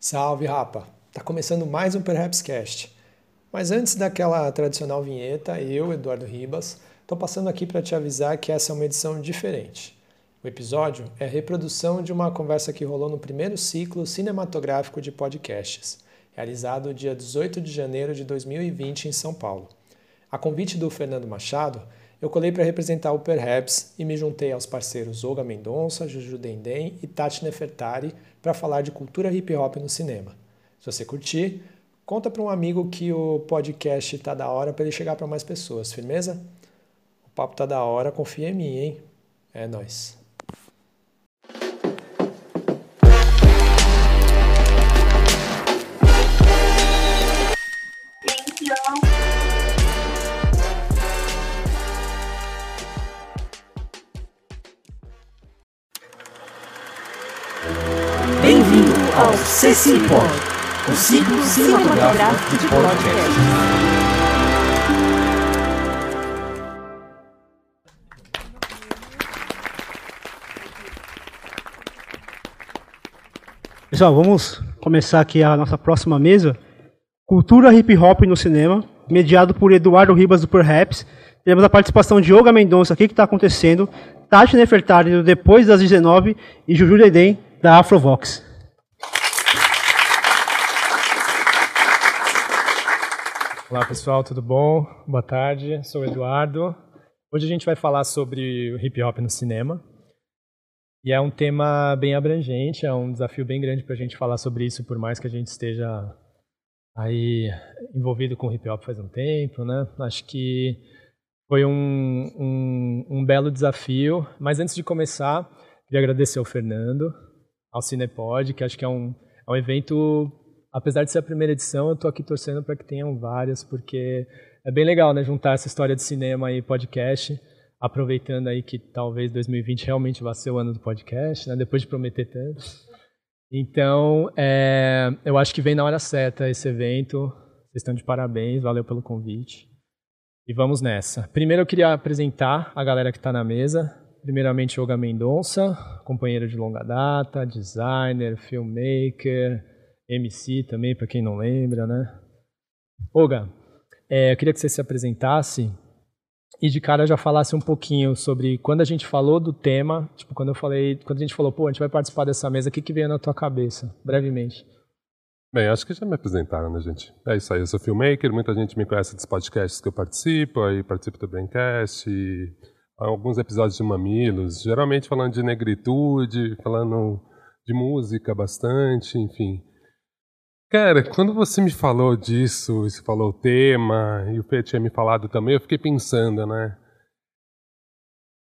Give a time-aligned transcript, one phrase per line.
[0.00, 0.86] Salve, rapa!
[1.12, 2.96] Tá começando mais um Perhaps Cast.
[3.52, 8.52] Mas antes daquela tradicional vinheta, eu, Eduardo Ribas, tô passando aqui para te avisar que
[8.52, 9.98] essa é uma edição diferente.
[10.42, 15.98] O episódio é reprodução de uma conversa que rolou no primeiro ciclo cinematográfico de podcasts,
[16.30, 19.68] realizado dia 18 de janeiro de 2020 em São Paulo.
[20.30, 21.82] A convite do Fernando Machado,
[22.20, 26.98] eu colei para representar o Perhaps e me juntei aos parceiros Olga Mendonça, Juju Dendem
[27.02, 28.12] e Tati Nefertari
[28.42, 30.36] para falar de cultura hip hop no cinema.
[30.80, 31.62] Se você curtir,
[32.04, 35.44] conta para um amigo que o podcast tá da hora para ele chegar para mais
[35.44, 36.40] pessoas, firmeza?
[37.24, 39.00] O papo tá da hora, confia em mim, hein?
[39.54, 40.17] É nós.
[59.58, 60.24] Ao CCPod,
[60.88, 63.40] o ciclo cinematográfico de podcast.
[73.90, 76.56] Pessoal, vamos começar aqui a nossa próxima mesa.
[77.26, 81.04] Cultura hip hop no cinema, mediado por Eduardo Ribas do Perhaps.
[81.44, 83.88] Temos a participação de Olga Mendonça, o que está acontecendo,
[84.30, 86.36] Tati Nefertari do Depois das 19
[86.68, 88.46] e Juju Dedem da Afrovox.
[93.70, 94.86] Olá pessoal, tudo bom?
[95.06, 96.74] Boa tarde, sou o Eduardo.
[97.30, 99.84] Hoje a gente vai falar sobre o hip hop no cinema.
[101.04, 104.38] E é um tema bem abrangente, é um desafio bem grande para a gente falar
[104.38, 105.86] sobre isso, por mais que a gente esteja
[106.96, 107.50] aí
[107.94, 109.86] envolvido com hip hop faz um tempo, né?
[110.00, 110.74] Acho que
[111.46, 114.26] foi um, um, um belo desafio.
[114.40, 115.46] Mas antes de começar,
[115.86, 117.12] queria agradecer ao Fernando,
[117.70, 119.14] ao Cinepod, que acho que é um,
[119.46, 120.32] é um evento,
[120.78, 124.26] apesar de ser a primeira edição, eu estou aqui torcendo para que tenham várias, porque
[124.64, 127.38] é bem legal, né, juntar essa história de cinema e podcast,
[127.80, 131.88] aproveitando aí que talvez 2020 realmente vá ser o ano do podcast, né, depois de
[131.88, 132.64] prometer tanto.
[133.52, 137.28] Então, é, eu acho que vem na hora certa esse evento.
[137.70, 139.66] Vocês estão de parabéns, valeu pelo convite.
[140.46, 141.28] E vamos nessa.
[141.32, 143.90] Primeiro eu queria apresentar a galera que está na mesa.
[144.22, 145.74] Primeiramente, Olga Mendonça,
[146.04, 149.64] companheira de longa data, designer, filmmaker,
[150.08, 152.18] MC também, para quem não lembra, né?
[153.12, 153.48] Olga,
[154.10, 155.70] é, eu queria que você se apresentasse
[156.60, 160.34] e de cara já falasse um pouquinho sobre quando a gente falou do tema, tipo,
[160.34, 162.72] quando eu falei, quando a gente falou, pô, a gente vai participar dessa mesa, o
[162.72, 164.66] que, que veio na tua cabeça, brevemente?
[165.52, 167.12] Bem, acho que já me apresentaram, né, gente?
[167.26, 170.62] É isso aí, eu sou filmmaker, muita gente me conhece dos podcasts que eu participo,
[170.62, 172.52] aí participo do Braincast, e
[172.98, 177.20] alguns episódios de Mamilos, geralmente falando de negritude, falando
[177.64, 179.62] de música bastante, enfim.
[180.70, 184.90] Cara, quando você me falou disso, você falou o tema, e o Fê tinha me
[184.90, 186.76] falado também, eu fiquei pensando, né?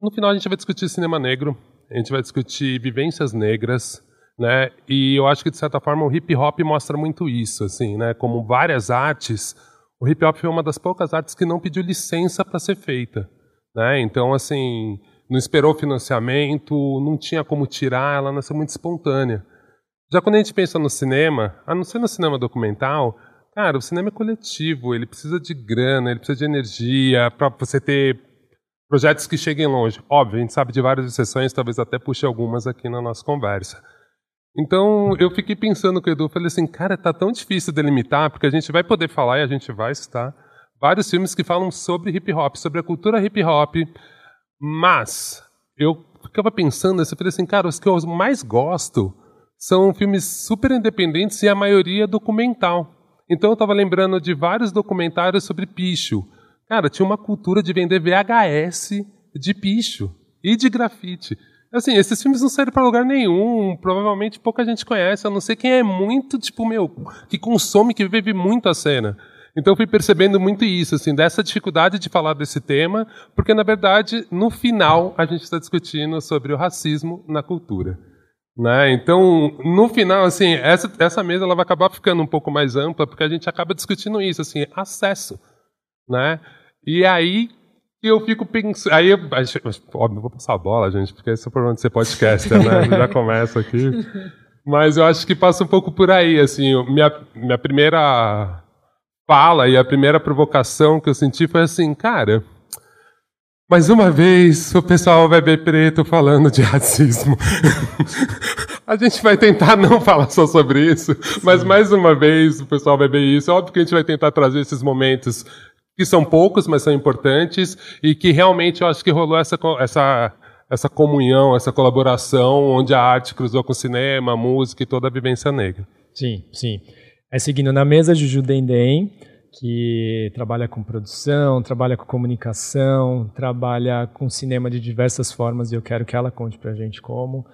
[0.02, 1.58] No final a gente vai discutir cinema negro,
[1.92, 4.02] a gente vai discutir vivências negras,
[4.40, 4.70] né?
[4.88, 8.14] E eu acho que de certa forma o hip hop mostra muito isso, assim, né?
[8.14, 9.54] Como várias artes,
[10.00, 13.30] o hip hop foi uma das poucas artes que não pediu licença para ser feita,
[13.76, 14.00] né?
[14.00, 19.46] Então, assim, não esperou financiamento, não tinha como tirar, ela nasceu muito espontânea.
[20.12, 23.18] Já quando a gente pensa no cinema, a não ser no cinema documental,
[23.54, 27.80] cara, o cinema é coletivo, ele precisa de grana, ele precisa de energia para você
[27.82, 28.20] ter
[28.88, 30.00] projetos que cheguem longe.
[30.10, 33.82] Óbvio, a gente sabe de várias exceções, talvez até puxe algumas aqui na nossa conversa.
[34.58, 38.46] Então, eu fiquei pensando com o Edu, falei assim, cara, tá tão difícil delimitar, porque
[38.46, 40.34] a gente vai poder falar e a gente vai citar
[40.80, 43.76] vários filmes que falam sobre hip hop, sobre a cultura hip hop,
[44.60, 45.44] mas
[45.78, 49.14] eu ficava pensando, eu falei assim, cara, os que eu mais gosto
[49.68, 52.94] são filmes super independentes e a maioria documental.
[53.28, 56.24] Então eu estava lembrando de vários documentários sobre picho.
[56.70, 59.04] Cara, tinha uma cultura de vender VHS
[59.34, 61.36] de picho e de grafite.
[61.74, 65.56] Assim, esses filmes não saíram para lugar nenhum, provavelmente pouca gente conhece, a não ser
[65.56, 66.88] quem é muito, tipo, meu,
[67.28, 69.18] que consome, que vive muito a cena.
[69.58, 74.28] Então fui percebendo muito isso, assim, dessa dificuldade de falar desse tema, porque na verdade,
[74.30, 77.98] no final, a gente está discutindo sobre o racismo na cultura.
[78.58, 78.94] Né?
[78.94, 83.06] Então, no final, assim, essa, essa mesa ela vai acabar ficando um pouco mais ampla,
[83.06, 85.38] porque a gente acaba discutindo isso, assim, acesso.
[86.08, 86.40] Né?
[86.86, 87.50] E aí
[88.02, 88.94] eu fico pensando.
[88.94, 89.20] Aí, eu,
[89.94, 92.88] óbvio, vou passar a bola, gente, porque esse é o problema de ser podcaster, né?
[92.88, 93.92] Já começa aqui.
[94.66, 98.64] Mas eu acho que passa um pouco por aí, assim, minha, minha primeira
[99.28, 102.44] fala e a primeira provocação que eu senti foi assim, cara,
[103.68, 107.36] Mais uma vez, o pessoal vai ver preto falando de racismo.
[108.86, 111.40] a gente vai tentar não falar só sobre isso, Sim.
[111.42, 113.50] mas mais uma vez o pessoal vai ver isso.
[113.50, 115.44] É óbvio que a gente vai tentar trazer esses momentos
[115.98, 120.32] que são poucos, mas são importantes e que realmente eu acho que rolou essa, essa,
[120.70, 125.08] essa comunhão, essa colaboração, onde a arte cruzou com o cinema, a música e toda
[125.08, 125.88] a vivência negra.
[126.14, 126.82] Sim, sim.
[127.32, 129.12] É seguindo na mesa de Judendem,
[129.60, 135.82] que trabalha com produção, trabalha com comunicação, trabalha com cinema de diversas formas e eu
[135.82, 137.46] quero que ela conte pra gente como.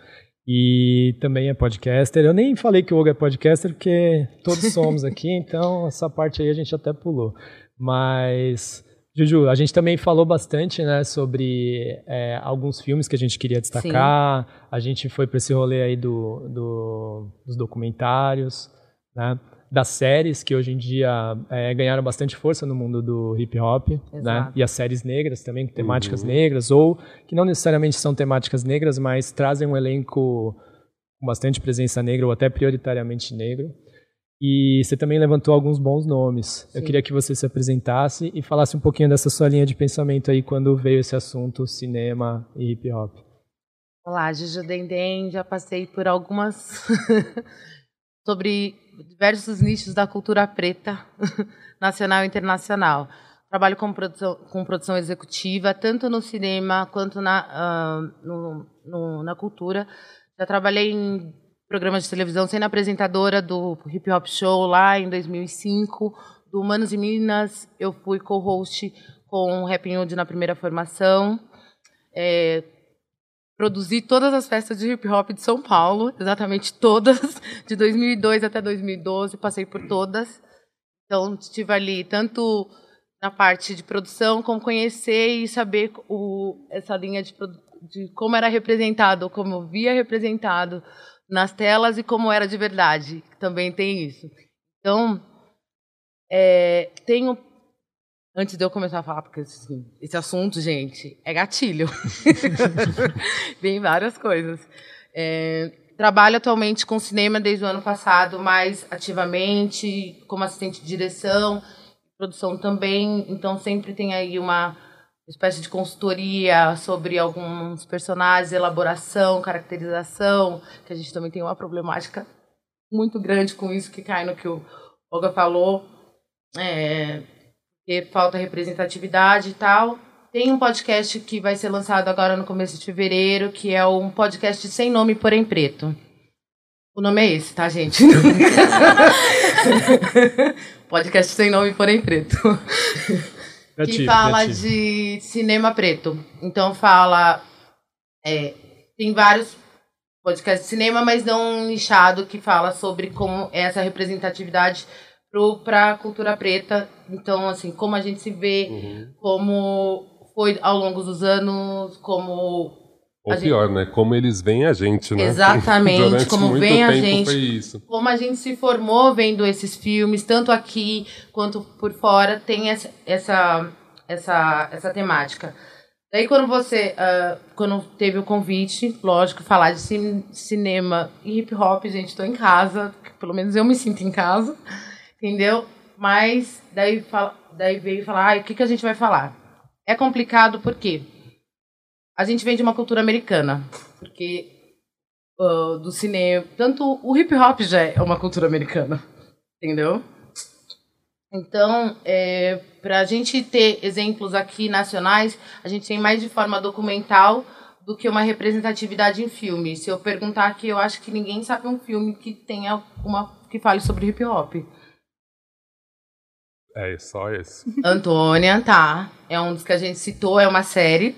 [0.47, 2.25] E também é podcaster.
[2.25, 6.41] Eu nem falei que o Hugo é podcaster porque todos somos aqui, então essa parte
[6.41, 7.33] aí a gente até pulou.
[7.77, 8.83] Mas,
[9.15, 13.61] Juju, a gente também falou bastante né, sobre é, alguns filmes que a gente queria
[13.61, 14.45] destacar.
[14.45, 14.67] Sim.
[14.71, 18.69] A gente foi para esse rolê aí do, do, dos documentários,
[19.15, 19.39] né?
[19.71, 21.09] Das séries que hoje em dia
[21.49, 24.51] é, ganharam bastante força no mundo do hip hop, né?
[24.53, 26.27] E as séries negras também, com temáticas uhum.
[26.27, 30.53] negras, ou que não necessariamente são temáticas negras, mas trazem um elenco
[31.17, 33.73] com bastante presença negra, ou até prioritariamente negro.
[34.41, 36.67] E você também levantou alguns bons nomes.
[36.69, 36.79] Sim.
[36.79, 40.31] Eu queria que você se apresentasse e falasse um pouquinho dessa sua linha de pensamento
[40.31, 43.13] aí quando veio esse assunto cinema e hip hop.
[44.03, 46.87] Olá, Juju Dendem, já passei por algumas
[48.25, 51.05] sobre diversos nichos da cultura preta,
[51.79, 53.07] nacional e internacional.
[53.49, 59.35] Trabalho com produção, com produção executiva, tanto no cinema quanto na, uh, no, no, na
[59.35, 59.87] cultura.
[60.39, 61.33] Já trabalhei em
[61.67, 66.13] programas de televisão, sendo apresentadora do Hip Hop Show lá em 2005.
[66.51, 68.93] Do Humanos e Minas, eu fui co-host
[69.27, 71.39] com o Rap Hood na primeira formação.
[72.13, 72.63] É,
[73.61, 77.19] produzi todas as festas de hip hop de São Paulo, exatamente todas,
[77.67, 80.41] de 2002 até 2012, passei por todas.
[81.05, 82.67] Então, estive ali tanto
[83.21, 87.35] na parte de produção, como conhecer e saber o, essa linha de,
[87.87, 90.81] de como era representado, como via representado
[91.29, 93.23] nas telas e como era de verdade.
[93.39, 94.27] Também tem isso.
[94.79, 95.21] Então,
[96.31, 97.37] é, tenho
[98.35, 101.87] Antes de eu começar a falar, porque assim, esse assunto, gente, é gatilho.
[103.61, 104.65] Vem várias coisas.
[105.13, 111.61] É, trabalho atualmente com cinema desde o ano passado, mais ativamente, como assistente de direção,
[112.17, 113.25] produção também.
[113.27, 114.77] Então, sempre tem aí uma
[115.27, 122.25] espécie de consultoria sobre alguns personagens, elaboração, caracterização, que a gente também tem uma problemática
[122.91, 124.65] muito grande com isso, que cai no que o
[125.11, 125.85] Olga falou.
[126.57, 127.23] É,
[127.81, 129.99] porque falta representatividade e tal.
[130.31, 134.09] Tem um podcast que vai ser lançado agora no começo de fevereiro, que é um
[134.09, 135.95] podcast sem nome, porém preto.
[136.95, 138.03] O nome é esse, tá, gente?
[140.87, 142.37] podcast sem nome, porém preto.
[143.85, 146.17] que fala de cinema preto.
[146.41, 147.43] Então fala.
[148.25, 148.53] É,
[148.97, 149.57] tem vários
[150.23, 154.85] podcasts de cinema, mas não um nichado que fala sobre como é essa representatividade
[155.63, 156.89] para a cultura preta.
[157.09, 159.13] Então, assim, como a gente se vê, uhum.
[159.19, 162.79] como foi ao longo dos anos, como.
[163.23, 163.75] Ou pior, gente...
[163.75, 163.85] né?
[163.85, 165.23] Como eles veem a gente, né?
[165.23, 167.79] Exatamente, como vem a gente.
[167.87, 172.89] Como a gente se formou vendo esses filmes, tanto aqui quanto por fora, tem essa,
[173.05, 173.71] essa,
[174.07, 175.53] essa, essa temática.
[176.11, 179.79] Daí quando você, uh, quando teve o convite, lógico, falar de
[180.33, 184.57] cinema e hip hop, gente, estou em casa, pelo menos eu me sinto em casa.
[185.21, 185.65] Entendeu?
[185.95, 189.37] Mas daí, fala, daí veio falar, ah, o que, que a gente vai falar?
[189.85, 191.03] É complicado porque
[192.17, 193.63] a gente vem de uma cultura americana.
[193.99, 194.49] Porque
[195.39, 196.43] uh, do cinema.
[196.57, 198.99] Tanto o hip hop já é uma cultura americana.
[199.61, 200.01] Entendeu?
[201.31, 206.59] Então, é, para a gente ter exemplos aqui nacionais, a gente tem mais de forma
[206.59, 207.45] documental
[207.85, 209.77] do que uma representatividade em filme.
[209.77, 213.59] Se eu perguntar aqui, eu acho que ninguém sabe um filme que tenha uma que
[213.59, 214.55] fale sobre hip hop.
[216.75, 217.65] É só esse.
[217.83, 219.11] Antônia, tá.
[219.29, 221.15] É um dos que a gente citou, é uma série.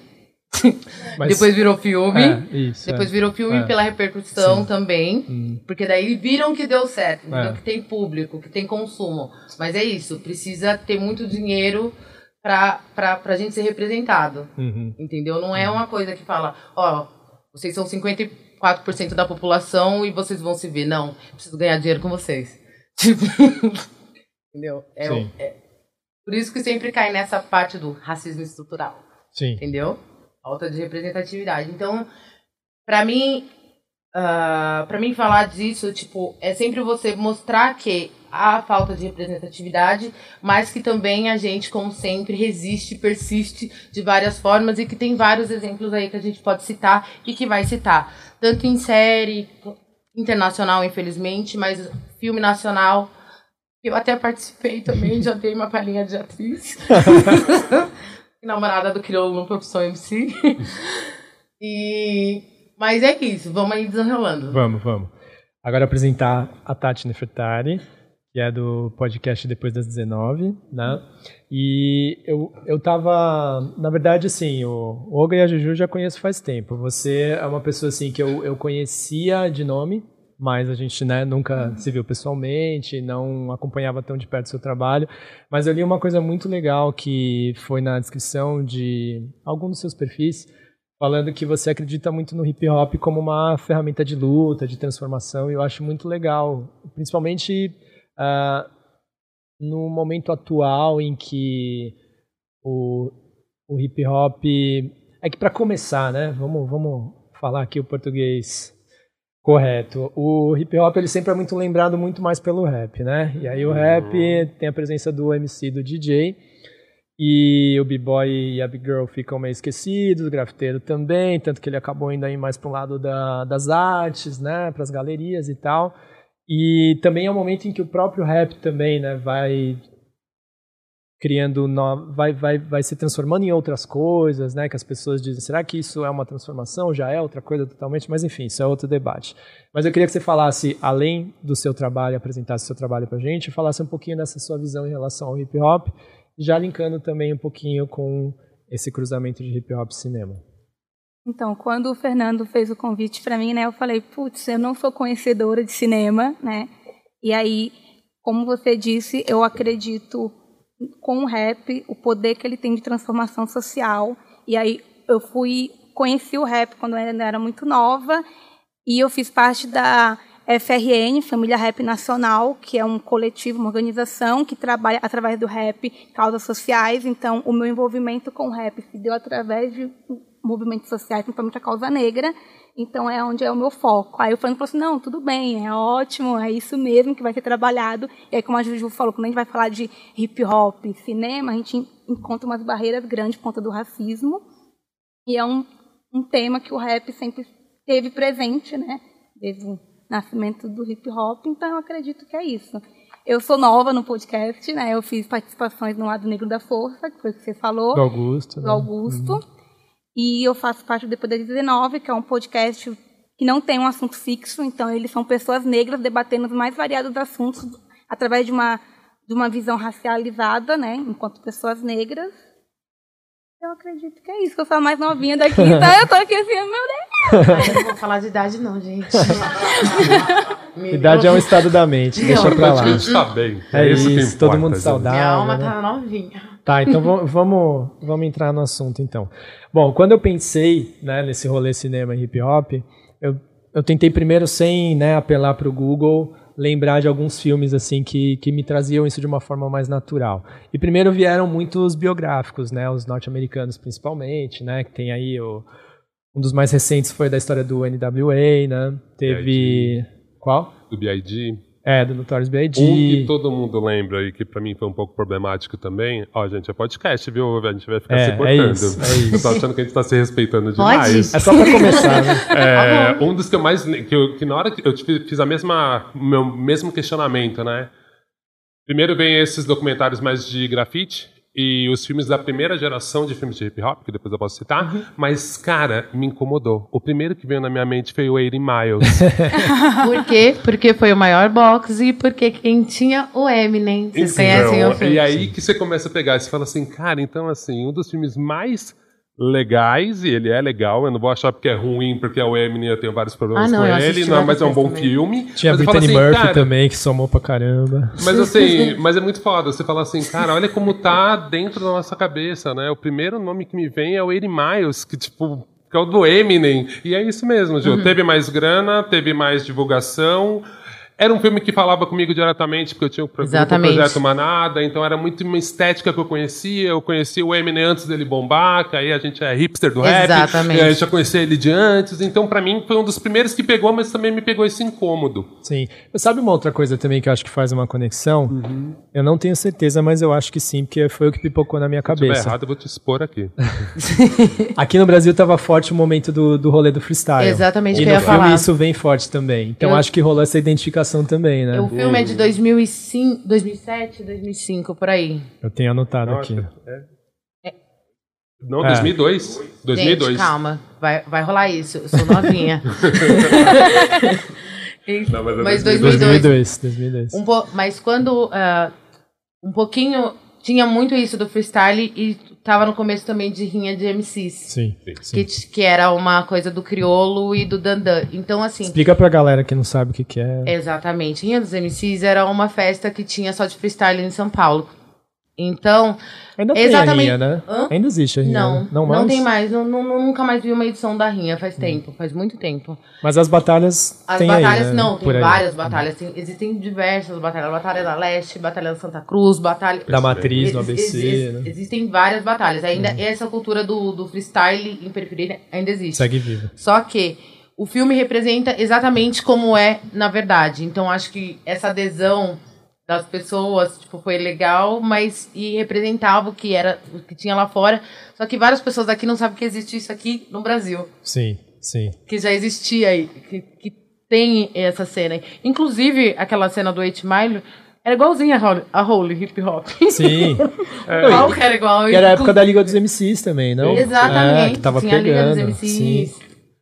[1.18, 2.22] Mas, depois virou filme.
[2.22, 3.12] É, isso, depois é.
[3.12, 3.64] virou filme é.
[3.64, 4.66] pela repercussão Sim.
[4.66, 5.26] também.
[5.28, 5.60] Hum.
[5.66, 7.54] Porque daí viram que deu certo, é.
[7.54, 9.32] que tem público, que tem consumo.
[9.58, 11.94] Mas é isso, precisa ter muito dinheiro
[12.42, 14.48] pra, pra, pra gente ser representado.
[14.58, 14.94] Uhum.
[15.00, 15.42] Entendeu?
[15.42, 17.08] Não é uma coisa que fala, ó,
[17.54, 20.86] vocês são 54% da população e vocês vão se ver.
[20.86, 22.60] Não, preciso ganhar dinheiro com vocês.
[22.96, 23.26] Tipo.
[24.54, 24.86] Entendeu?
[24.96, 25.08] É,
[25.44, 25.56] é,
[26.24, 29.04] por isso que sempre cai nessa parte do racismo estrutural.
[29.32, 29.54] Sim.
[29.54, 29.98] Entendeu?
[30.44, 31.72] Falta de representatividade.
[31.72, 32.08] Então,
[32.86, 33.50] para mim,
[34.16, 40.14] uh, para mim falar disso, tipo, é sempre você mostrar que a falta de representatividade,
[40.42, 45.16] mas que também a gente, como sempre, resiste, persiste de várias formas e que tem
[45.16, 49.48] vários exemplos aí que a gente pode citar e que vai citar, tanto em série
[50.16, 53.10] internacional, infelizmente, mas filme nacional.
[53.84, 56.78] Eu até participei também, já dei uma palhinha de atriz.
[58.42, 60.28] Namorada do Crioulo no Profissão MC.
[61.62, 62.42] e...
[62.80, 64.54] Mas é isso, vamos aí desenrolando.
[64.54, 65.10] Vamos, vamos.
[65.62, 67.82] Agora apresentar a Tati Nefertari,
[68.32, 71.02] que é do podcast Depois das 19, né?
[71.52, 76.42] E eu, eu tava, na verdade, assim, o Olga e a Juju já conheço faz
[76.42, 76.78] tempo.
[76.78, 80.04] Você é uma pessoa, assim, que eu, eu conhecia de nome,
[80.40, 84.60] mas a gente né, nunca se viu pessoalmente, não acompanhava tão de perto o seu
[84.60, 85.08] trabalho.
[85.50, 89.94] Mas eu li uma coisa muito legal que foi na descrição de algum dos seus
[89.94, 90.46] perfis,
[91.00, 95.50] falando que você acredita muito no hip hop como uma ferramenta de luta, de transformação,
[95.50, 97.76] e eu acho muito legal, principalmente
[98.18, 98.70] uh,
[99.60, 101.94] no momento atual em que
[102.64, 103.12] o,
[103.68, 104.44] o hip hop.
[105.22, 106.36] É que para começar, né?
[106.38, 108.73] Vamos, vamos falar aqui o português
[109.44, 110.12] correto.
[110.16, 113.36] O hip hop ele sempre é muito lembrado muito mais pelo rap, né?
[113.40, 114.10] E aí o rap
[114.58, 116.36] tem a presença do MC do DJ
[117.20, 121.70] e o b-boy e a big girl ficam meio esquecidos, o grafiteiro também, tanto que
[121.70, 125.48] ele acabou indo aí mais para o lado da, das artes, né, para as galerias
[125.50, 125.94] e tal.
[126.50, 129.78] E também é um momento em que o próprio rap também, né, vai
[131.24, 132.12] criando no...
[132.12, 134.68] vai, vai, vai se transformando em outras coisas, né?
[134.68, 136.94] Que as pessoas dizem, será que isso é uma transformação?
[136.94, 138.10] Já é outra coisa totalmente?
[138.10, 139.34] Mas enfim, isso é outro debate.
[139.74, 143.52] Mas eu queria que você falasse, além do seu trabalho, apresentasse seu trabalho para gente,
[143.52, 145.88] falasse um pouquinho dessa sua visão em relação ao hip hop,
[146.38, 148.34] já linkando também um pouquinho com
[148.70, 150.36] esse cruzamento de hip hop e cinema.
[151.26, 154.74] Então, quando o Fernando fez o convite para mim, né, eu falei, putz, eu não
[154.74, 156.68] sou conhecedora de cinema, né?
[157.24, 157.72] E aí,
[158.22, 160.30] como você disse, eu acredito
[161.02, 164.18] com o rap, o poder que ele tem de transformação social.
[164.48, 168.24] E aí eu fui conheci o rap quando eu ainda era muito nova
[168.86, 174.44] e eu fiz parte da FRN, Família Rap Nacional, que é um coletivo, uma organização
[174.44, 177.06] que trabalha através do rap causas sociais.
[177.06, 179.90] Então, o meu envolvimento com o rap se deu através de
[180.44, 182.34] movimentos sociais, principalmente a causa negra.
[182.76, 184.20] Então é onde é o meu foco.
[184.20, 187.32] Aí o Fernando falou assim, não, tudo bem, é ótimo, é isso mesmo que vai
[187.32, 188.10] ser trabalhado.
[188.32, 191.52] E aí, como a Juju falou, quando a gente vai falar de hip hop, cinema,
[191.52, 194.42] a gente encontra umas barreiras grandes por conta do racismo.
[195.28, 195.64] E é um,
[196.14, 197.46] um tema que o rap sempre
[197.86, 199.00] teve presente, né?
[199.40, 202.82] Desde o nascimento do hip hop, então eu acredito que é isso.
[203.26, 204.94] Eu sou nova no podcast, né?
[204.94, 207.96] Eu fiz participações no Lado Negro da Força, que foi o que você falou.
[207.96, 208.60] Do Augusto.
[208.60, 208.72] Do né?
[208.72, 209.34] Augusto.
[209.34, 209.63] Uhum.
[210.16, 212.96] E eu faço parte do Depois das 19, que é um podcast
[213.38, 217.16] que não tem um assunto fixo, então eles são pessoas negras debatendo os mais variados
[217.18, 217.66] assuntos
[218.08, 218.80] através de uma,
[219.28, 222.32] de uma visão racializada, né, enquanto pessoas negras.
[223.62, 226.02] Eu acredito que é isso, que eu sou a mais novinha daqui, tá?
[226.02, 227.70] Eu tô aqui assim, meu Deus.
[227.70, 229.08] Eu não vou falar de idade não, gente.
[230.94, 232.84] idade é um estado da mente, deixa pra lá.
[232.84, 233.64] A gente tá bem.
[233.72, 235.18] É, é isso, isso todo mundo saudável.
[235.18, 235.64] Minha alma né?
[235.64, 236.53] tá novinha.
[236.64, 239.30] Tá, então vamos, vamos entrar no assunto então.
[239.74, 242.74] Bom, quando eu pensei né, nesse rolê cinema e hip hop,
[243.22, 243.40] eu,
[243.74, 248.38] eu tentei primeiro, sem né, apelar para o Google, lembrar de alguns filmes assim que,
[248.38, 250.44] que me traziam isso de uma forma mais natural.
[250.74, 255.64] E primeiro vieram muitos biográficos, né, os norte-americanos principalmente, né, que tem aí o,
[256.36, 260.06] um dos mais recentes foi da história do NWA, né, teve...
[260.40, 260.74] Qual?
[260.92, 261.73] Do B.I.G.
[261.86, 262.82] É, do Notorious B.I.G.
[262.82, 266.26] Um que todo mundo lembra e que pra mim foi um pouco problemático também.
[266.34, 267.58] Ó, gente, é podcast, viu?
[267.58, 268.50] A gente vai ficar é, se cortando.
[268.50, 269.36] É isso, é isso.
[269.36, 271.08] Eu tô achando que a gente tá se respeitando demais.
[271.08, 271.36] Pode?
[271.36, 272.34] É só pra começar, né?
[272.56, 273.84] É, um dos que eu mais...
[273.84, 276.10] Que, eu, que na hora que eu fiz a mesma...
[276.16, 277.90] meu mesmo questionamento, né?
[278.86, 283.58] Primeiro vem esses documentários mais de grafite, e os filmes da primeira geração de filmes
[283.58, 285.04] de hip hop, que depois eu posso citar, uhum.
[285.16, 286.88] mas, cara, me incomodou.
[286.92, 289.20] O primeiro que veio na minha mente foi o 80 Miles.
[290.04, 290.56] Por quê?
[290.64, 294.10] Porque foi o maior box e porque quem tinha o Eminem.
[294.10, 295.14] Vocês então, conhecem o filme?
[295.14, 298.10] E aí que você começa a pegar, você fala assim, cara, então, assim, um dos
[298.10, 298.96] filmes mais
[299.38, 302.56] legais, e ele é legal, eu não vou achar porque é ruim, porque é o
[302.56, 305.04] Eminem eu tenho vários problemas ah, não, com ele, não, mas é um bom também.
[305.04, 305.52] filme.
[305.56, 308.12] Tinha mas Brittany assim, Murphy cara, também, que somou pra caramba.
[308.24, 311.88] Mas assim, mas é muito foda, você fala assim, cara, olha como tá dentro da
[311.88, 312.92] nossa cabeça, né?
[312.92, 316.06] O primeiro nome que me vem é o 80 Miles, que tipo, que é o
[316.06, 317.94] do Eminem, e é isso mesmo, Gil.
[317.94, 318.04] Uhum.
[318.04, 320.62] Teve mais grana, teve mais divulgação,
[321.18, 323.94] era um filme que falava comigo diretamente, porque eu tinha o pro- Exatamente.
[323.96, 326.90] projeto Manada, então era muito uma estética que eu conhecia.
[326.90, 330.26] Eu conhecia o Eminem antes dele bombar, que aí a gente é hipster do rap.
[330.26, 330.82] Exatamente.
[330.84, 332.20] E eu já conhecia ele de antes.
[332.22, 335.46] Então, pra mim, foi um dos primeiros que pegou, mas também me pegou esse incômodo.
[335.62, 335.88] Sim.
[336.16, 338.44] Sabe uma outra coisa também que eu acho que faz uma conexão?
[338.46, 338.94] Uhum.
[339.14, 341.88] Eu não tenho certeza, mas eu acho que sim, porque foi o que pipocou na
[341.88, 342.50] minha Se tiver cabeça.
[342.50, 343.50] errado, eu vou te expor aqui.
[344.76, 347.48] Aqui no Brasil tava forte o momento do, do rolê do freestyle.
[347.48, 348.56] Exatamente E que no eu ia filme falar.
[348.56, 349.70] isso vem forte também.
[349.70, 351.80] Então Eu- acho que rolou essa identificação também, né?
[351.80, 355.42] O filme é de 2005, 2007, 2005, por aí.
[355.62, 356.56] Eu tenho anotado Não, aqui.
[356.56, 357.04] que é.
[358.62, 358.88] Não, É.
[358.90, 359.62] 2002.
[359.84, 360.30] 2002.
[360.32, 360.80] Gente, calma.
[361.02, 361.98] Vai, vai rolar isso.
[361.98, 362.82] Eu sou novinha.
[365.30, 366.20] Não, mas é mas 2002.
[366.20, 366.42] 2002.
[366.42, 367.34] 2002, 2002.
[367.34, 368.92] Um po- mas quando ah,
[369.64, 374.06] um pouquinho tinha muito isso do freestyle e tava no começo também de rinha de
[374.06, 374.54] MCs.
[374.54, 375.36] Sim, sim.
[375.36, 378.24] Que, que era uma coisa do criolo e do dandan.
[378.32, 380.64] Então, assim, Explica pra galera que não sabe o que, que é.
[380.68, 381.46] exatamente.
[381.46, 384.90] Rinha dos MCs era uma festa que tinha só de freestyle em São Paulo.
[385.56, 386.18] Então,
[386.58, 387.62] Ainda tem exatamente- a rinha, né?
[387.70, 387.88] Hã?
[387.92, 388.60] Ainda existe a rinha.
[388.60, 388.88] não, né?
[388.92, 389.28] não, não, mais?
[389.28, 389.72] tem mais.
[389.72, 392.98] Não, não- nunca mais vi uma edição da rinha faz tempo, faz muito tempo.
[393.22, 395.04] Mas as batalhas As tem batalhas, aí, né?
[395.04, 395.42] não, tem Por aí.
[395.42, 396.16] várias batalhas.
[396.16, 397.70] Tem- existem diversas batalhas.
[397.70, 400.02] Batalha da Leste, Batalha da Santa Cruz, Batalha.
[400.08, 401.60] Da Matriz, no Ex- ABC, ex- né?
[401.60, 401.66] Uhum.
[401.68, 402.84] Existem várias batalhas.
[402.84, 406.18] Ainda essa cultura do, do freestyle em periferia ainda existe.
[406.18, 406.72] Segue vivo.
[406.76, 407.38] Só que
[407.78, 410.84] o filme representa exatamente como é na verdade.
[410.84, 412.58] Então acho que essa adesão
[413.08, 417.68] das pessoas tipo, foi legal, mas e representava o que era o que tinha lá
[417.68, 418.02] fora.
[418.36, 422.12] Só que várias pessoas daqui não sabem que existe isso aqui no Brasil Sim, sim.
[422.28, 423.92] que já existia aí, que, que
[424.30, 425.36] tem essa cena.
[425.36, 425.44] aí.
[425.64, 427.62] Inclusive, aquela cena do 8 Mile
[428.06, 428.60] era igualzinha
[428.92, 429.88] a Holy, Hip Hop.
[430.10, 430.58] Sim.
[431.06, 432.06] Qual que era igual?
[432.08, 433.96] Que era a época da Liga dos MCs também, não?
[433.96, 434.72] Exatamente.
[434.72, 435.68] É, que tava tinha a Liga pegando.
[435.68, 436.34] dos Sim.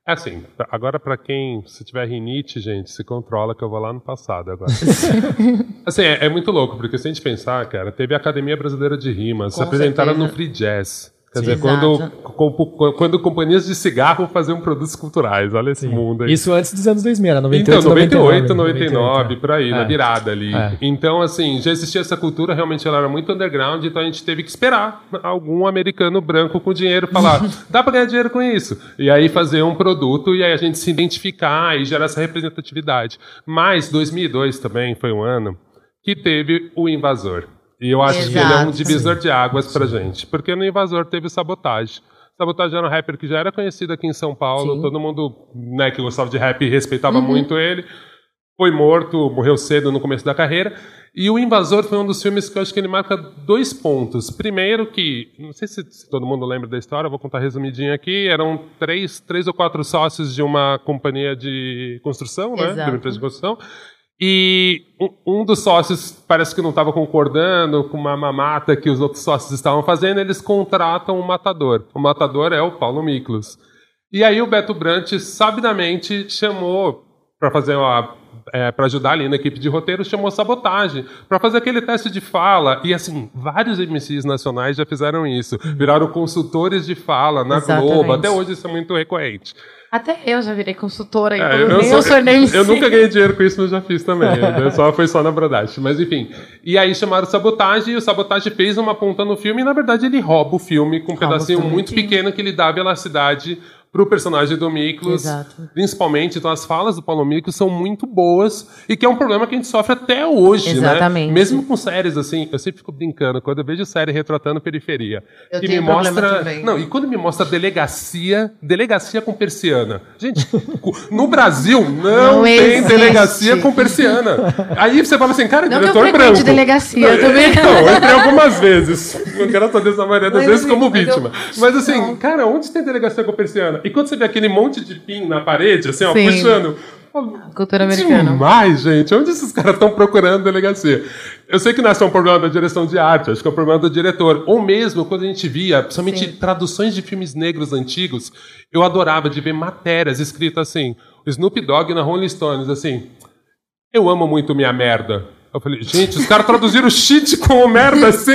[0.07, 3.93] É assim, agora pra quem, se tiver rinite, gente, se controla que eu vou lá
[3.93, 4.71] no passado agora.
[5.85, 8.97] assim, é, é muito louco, porque se a gente pensar, cara, teve a Academia Brasileira
[8.97, 10.27] de Rimas, se apresentaram certeza.
[10.27, 11.13] no Free Jazz.
[11.33, 11.45] Quer Sim.
[11.45, 12.93] dizer, quando, Exato.
[12.97, 16.33] quando companhias de cigarro faziam produtos culturais, olha esse mundo aí.
[16.33, 19.85] Isso antes dos anos 2000, era 98, Então, 98, 99, 99, por aí, na É.
[19.85, 20.53] virada ali.
[20.53, 20.77] É.
[20.81, 24.43] Então, assim, já existia essa cultura, realmente ela era muito underground, então a gente teve
[24.43, 28.77] que esperar algum americano branco com dinheiro falar, dá pra ganhar dinheiro com isso.
[28.99, 33.17] E aí fazer um produto e aí a gente se identificar e gerar essa representatividade.
[33.45, 35.57] Mas 2002 também foi um ano
[36.03, 37.45] que teve o invasor.
[37.81, 38.77] E eu acho que ele é um Exato.
[38.77, 40.27] divisor de águas pra gente.
[40.27, 42.01] Porque no invasor teve sabotagem.
[42.37, 44.81] Sabotagem era um rapper que já era conhecido aqui em São Paulo, Sim.
[44.81, 47.83] todo mundo né, que gostava de rap respeitava muito ele.
[48.55, 50.75] Foi morto, morreu cedo no começo da carreira.
[51.15, 54.29] E o Invasor foi um dos filmes que eu acho que ele marca dois pontos.
[54.29, 57.93] Primeiro que, não sei se, se todo mundo lembra da história, eu vou contar resumidinho
[57.93, 58.27] aqui.
[58.27, 62.65] Eram três, três ou quatro sócios de uma companhia de construção, né?
[62.67, 62.89] De Exato.
[62.91, 63.57] uma empresa de construção.
[64.23, 64.83] E
[65.25, 69.51] um, dos sócios parece que não estava concordando com uma mamata que os outros sócios
[69.51, 71.85] estavam fazendo, eles contratam um matador.
[71.91, 73.57] O matador é o Paulo Miklos.
[74.13, 77.03] E aí o Beto Brant sabidamente chamou
[77.39, 78.15] para fazer uma
[78.53, 82.21] é, para ajudar ali na equipe de roteiro, chamou sabotagem para fazer aquele teste de
[82.21, 82.79] fala.
[82.83, 85.57] E assim, vários MCs nacionais já fizeram isso.
[85.77, 87.93] Viraram consultores de fala na Exatamente.
[87.93, 88.13] Globo.
[88.13, 89.55] Até hoje isso é muito recorrente.
[89.91, 92.87] Até eu já virei consultora, É, então eu, nem sou- eu sou nem eu nunca
[92.87, 94.29] ganhei dinheiro com isso, mas já fiz também.
[94.39, 94.71] né?
[94.71, 95.75] só foi só na brodagem.
[95.79, 96.29] Mas enfim.
[96.63, 100.05] E aí chamaram Sabotagem, e o Sabotagem fez uma ponta no filme, e na verdade
[100.05, 101.69] ele rouba o filme com um pedacinho tudo.
[101.69, 102.71] muito pequeno que ele dá
[103.91, 105.25] velocidade pro personagem do Miklos.
[105.25, 105.69] Exato.
[105.73, 109.45] Principalmente, então as falas do Paulo Miklos são muito boas e que é um problema
[109.45, 111.27] que a gente sofre até hoje, Exatamente.
[111.27, 111.33] né?
[111.33, 115.59] Mesmo com séries assim, eu sempre fico brincando, quando eu vejo série retratando periferia, Eu
[115.59, 116.63] que tenho me mostra, também.
[116.63, 120.01] não, e quando me mostra delegacia, delegacia com persiana.
[120.17, 120.47] Gente,
[121.11, 122.87] no Brasil não, Não tem existe.
[122.87, 124.37] delegacia com persiana.
[124.77, 126.43] Aí você fala assim, cara, Não que eu diretor frequente branco.
[126.45, 127.51] delegacia, eu Não, também.
[127.51, 129.21] Então, eu entrei algumas vezes.
[129.49, 131.31] Graças a Deus, na maioria das Mas, vezes, como mas eu- vítima.
[131.57, 133.80] Mas assim, cara, onde tem delegacia com persiana?
[133.83, 136.25] E quando você vê aquele monte de pin na parede, assim, ó, Sim.
[136.25, 136.77] puxando.
[137.53, 138.31] Cultura americana.
[138.31, 139.13] Demais, gente.
[139.13, 141.03] Onde esses caras estão procurando delegacia?
[141.47, 143.51] Eu sei que não é só um problema da direção de arte, acho que é
[143.51, 144.45] um problema do diretor.
[144.47, 146.31] Ou mesmo quando a gente via, principalmente Sim.
[146.37, 148.31] traduções de filmes negros antigos,
[148.71, 153.09] eu adorava de ver matérias escritas assim, o Snoop Dogg na Rolling Stones, assim,
[153.93, 155.25] eu amo muito minha merda.
[155.53, 158.31] Eu falei, gente, os caras traduziram shit como merda assim.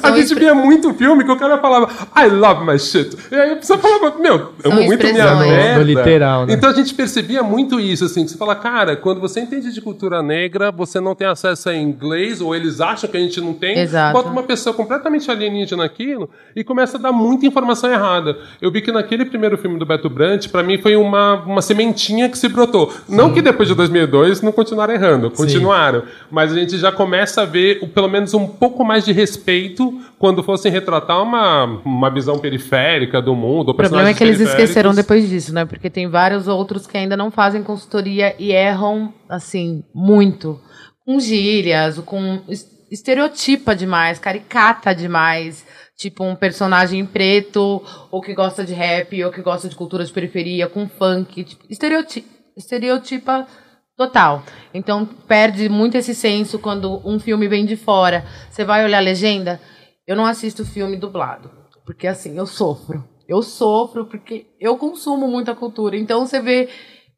[0.00, 3.16] A gente expre- via muito filme que o cara falava, I love my shit.
[3.32, 5.82] E aí a pessoa falava, meu, amo muito minha merda.
[5.82, 6.54] Literal, né?
[6.54, 9.80] Então a gente percebia muito isso, assim, que você fala, cara, quando você entende de
[9.80, 13.52] cultura negra, você não tem acesso a inglês, ou eles acham que a gente não
[13.52, 14.12] tem, Exato.
[14.12, 18.38] bota uma pessoa completamente alienígena naquilo e começa a dar muita informação errada.
[18.62, 22.28] Eu vi que naquele primeiro filme do Beto Brant, pra mim foi uma, uma sementinha
[22.28, 22.94] que se brotou.
[23.08, 26.03] Não que depois de 2002 não continuaram errando, continuaram.
[26.30, 30.42] Mas a gente já começa a ver pelo menos um pouco mais de respeito quando
[30.42, 33.70] fossem retratar uma, uma visão periférica do mundo.
[33.70, 35.64] O problema é que eles esqueceram depois disso, né?
[35.64, 40.60] Porque tem vários outros que ainda não fazem consultoria e erram, assim, muito.
[41.06, 45.64] Com gírias, com es- estereotipa demais, caricata demais.
[45.96, 50.12] Tipo, um personagem preto, ou que gosta de rap, ou que gosta de cultura de
[50.12, 51.44] periferia, com funk.
[51.44, 51.64] Tipo,
[52.56, 53.46] estereotipa
[53.96, 54.42] total.
[54.72, 58.24] Então, perde muito esse senso quando um filme vem de fora.
[58.50, 59.60] Você vai olhar a legenda,
[60.06, 61.50] eu não assisto filme dublado.
[61.84, 63.04] Porque, assim, eu sofro.
[63.28, 65.96] Eu sofro porque eu consumo muita cultura.
[65.96, 66.68] Então, você vê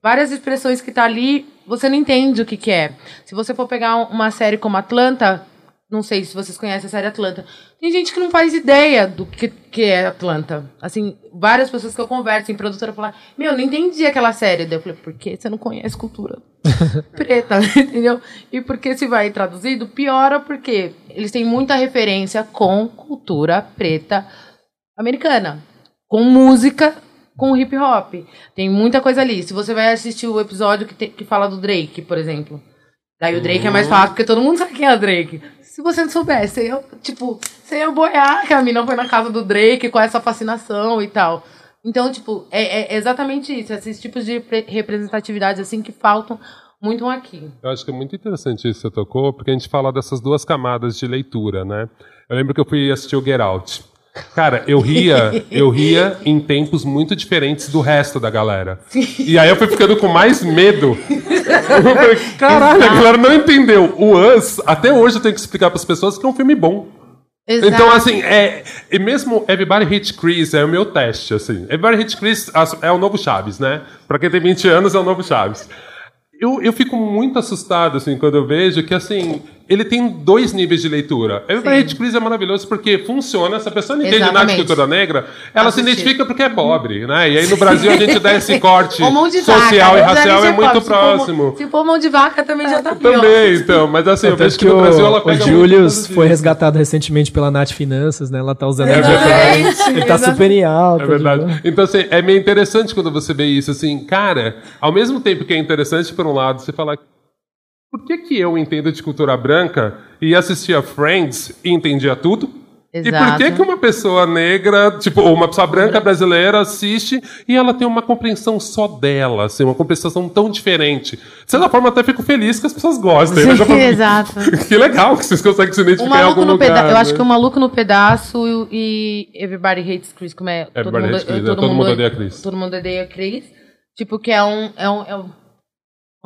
[0.03, 2.95] várias expressões que tá ali, você não entende o que, que é.
[3.25, 5.45] Se você for pegar uma série como Atlanta,
[5.91, 7.45] não sei se vocês conhecem a série Atlanta.
[7.81, 10.69] Tem gente que não faz ideia do que, que é Atlanta.
[10.83, 14.67] Assim, várias pessoas que eu converso em produtora falam: Meu, não entendi aquela série.
[14.67, 16.39] Daí eu falei: Por que você não conhece cultura
[17.15, 17.61] preta?
[17.79, 18.21] Entendeu?
[18.53, 24.27] E porque se vai traduzido, piora porque eles têm muita referência com cultura preta
[24.99, 25.63] americana.
[26.09, 26.95] Com música,
[27.37, 28.15] com hip hop.
[28.55, 29.43] Tem muita coisa ali.
[29.43, 32.61] Se você vai assistir o episódio que, te- que fala do Drake, por exemplo.
[33.21, 35.41] Daí o Drake é mais fácil, porque todo mundo sabe quem é o Drake.
[35.63, 39.31] Se você não soubesse, eu, tipo, você ia boiar que a mina foi na casa
[39.31, 41.43] do Drake com essa fascinação e tal.
[41.85, 43.73] Então, tipo, é, é exatamente isso.
[43.73, 46.39] Esses tipos de pre- representatividade, assim, que faltam
[46.83, 47.49] muito aqui.
[47.63, 50.21] Eu acho que é muito interessante isso que você tocou, porque a gente fala dessas
[50.21, 51.89] duas camadas de leitura, né?
[52.29, 53.85] Eu lembro que eu fui assistir o Get Out.
[54.35, 58.81] Cara, eu ria, eu ria em tempos muito diferentes do resto da galera.
[59.19, 60.97] E aí eu fui ficando com mais medo.
[61.09, 63.95] Eu falei, caralho, a galera não entendeu.
[63.97, 66.55] O Us, até hoje eu tenho que explicar para as pessoas que é um filme
[66.55, 66.89] bom.
[67.49, 67.73] Exato.
[67.73, 71.63] Então, assim, é, e mesmo Everybody Hate Chris é o meu teste, assim.
[71.65, 72.51] Everybody Hate Chris
[72.83, 73.83] é o novo Chaves, né?
[74.09, 75.69] Pra quem tem 20 anos, é o novo Chaves.
[76.41, 80.81] Eu, eu fico muito assustado, assim, quando eu vejo que, assim, ele tem dois níveis
[80.83, 81.43] de leitura.
[81.49, 84.87] Everybody Hate Chris é maravilhoso porque funciona, se a pessoa não entende nada de cultura
[84.87, 86.01] negra, ela se Assistir.
[86.01, 87.31] identifica porque é pobre, né?
[87.31, 89.03] E aí no Brasil a gente dá esse corte
[89.43, 89.99] social vaca.
[89.99, 90.69] e Eu já racial é sei muito.
[90.69, 91.55] Se for próximo.
[91.59, 93.15] Se for mão de vaca, também já tá pior.
[93.21, 96.07] Também, então, mas assim, eu vejo que que no o, Brasil ela o pega Julius
[96.07, 96.21] foi disso.
[96.29, 98.39] resgatado recentemente pela Nath Finanças, né?
[98.39, 99.91] Ela tá usando É a verdade.
[99.91, 101.03] Ele tá super em alta.
[101.05, 101.45] É verdade.
[101.45, 101.61] né?
[101.65, 105.53] Então, assim, é meio interessante quando você vê isso, assim, cara, ao mesmo tempo que
[105.55, 106.97] é interessante, por um lado, você falar,
[107.97, 112.51] por que que eu entendo de cultura branca e assistia Friends e entendia tudo?
[112.93, 113.37] E por Exato.
[113.37, 117.87] que que uma pessoa negra, tipo, ou uma pessoa branca brasileira assiste e ela tem
[117.87, 121.17] uma compreensão só dela, assim, uma compreensão tão diferente?
[121.17, 123.45] De certa forma, até fico feliz que as pessoas gostem.
[123.45, 123.53] né?
[123.57, 124.33] Sim, falo, exato.
[124.67, 126.69] Que legal que vocês conseguem se identificar em algum lugar.
[126.69, 126.91] pedaço.
[126.91, 127.17] Eu acho né?
[127.17, 130.69] que o maluco no pedaço e Everybody Hates Chris, como é?
[130.75, 132.41] Everybody Hates Chris, é, todo mundo odeia Chris.
[132.41, 133.45] Todo mundo odeia Chris.
[133.95, 135.31] Tipo, que é um, é um, é um,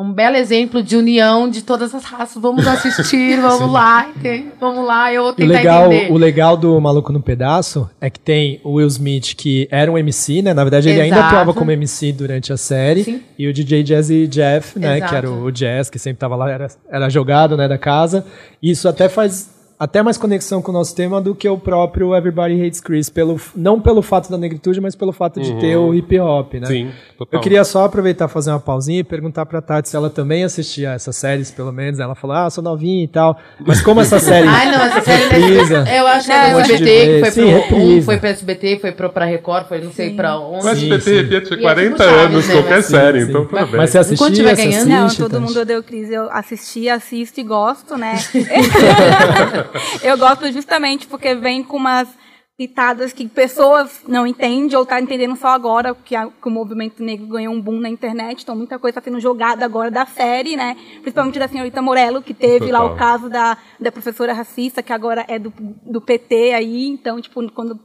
[0.00, 2.40] um belo exemplo de união de todas as raças.
[2.40, 4.46] Vamos assistir, vamos lá, entende?
[4.58, 6.12] Vamos lá, eu vou E o tentar legal, entender.
[6.12, 9.98] o legal do Maluco no Pedaço é que tem o Will Smith, que era um
[9.98, 10.54] MC, né?
[10.54, 11.28] Na verdade, ele ainda Exato.
[11.34, 13.04] atuava como MC durante a série.
[13.04, 13.20] Sim.
[13.38, 14.96] E o DJ Jazzy Jeff, né?
[14.96, 15.10] Exato.
[15.10, 17.68] Que era o Jazz, que sempre tava lá, era, era jogado, né?
[17.68, 18.24] Da casa.
[18.62, 22.14] E isso até faz até mais conexão com o nosso tema do que o próprio
[22.14, 23.08] Everybody Hates Chris.
[23.08, 26.66] Pelo, não pelo fato da negritude, mas pelo fato de ter o hip hop, né?
[26.66, 27.38] Sim, total.
[27.38, 30.90] Eu queria só aproveitar fazer uma pausinha e perguntar pra Tati se ela também assistia
[30.90, 31.98] essas séries, pelo menos.
[31.98, 33.38] Ela falou, ah, sou novinha e tal.
[33.66, 34.46] Mas como essa série.
[34.46, 37.60] Ai, não, essa série reprisa, Eu acho que Não, é do SBT, que foi Sim,
[37.68, 37.76] pro.
[37.78, 40.66] Um foi pro SBT, foi pro, pra Record, foi não sei pra onde.
[40.66, 41.10] O SBT sim.
[41.14, 43.28] devia ter E é 40 tipo Chaves, anos, né, qualquer mas- série, sim.
[43.30, 43.76] então parabéns.
[43.76, 45.42] Mas você assistia, Enquanto tiver ganhando, Não, assiste, todo Tati?
[45.42, 46.10] mundo odeia o Cris.
[46.10, 48.14] Eu assisti, assisto e gosto, né?
[50.02, 52.08] eu gosto justamente porque vem com umas
[52.58, 57.02] pitadas que pessoas não entendem ou tá entendendo só agora que, a- que o movimento
[57.02, 58.42] negro ganhou um boom na internet.
[58.42, 60.76] Então muita coisa está sendo jogada agora da série, né?
[61.00, 62.94] Principalmente da senhorita Morello, que teve lá Total.
[62.94, 66.86] o caso da, da professora racista, que agora é do, do PT aí.
[66.88, 67.80] Então, tipo, quando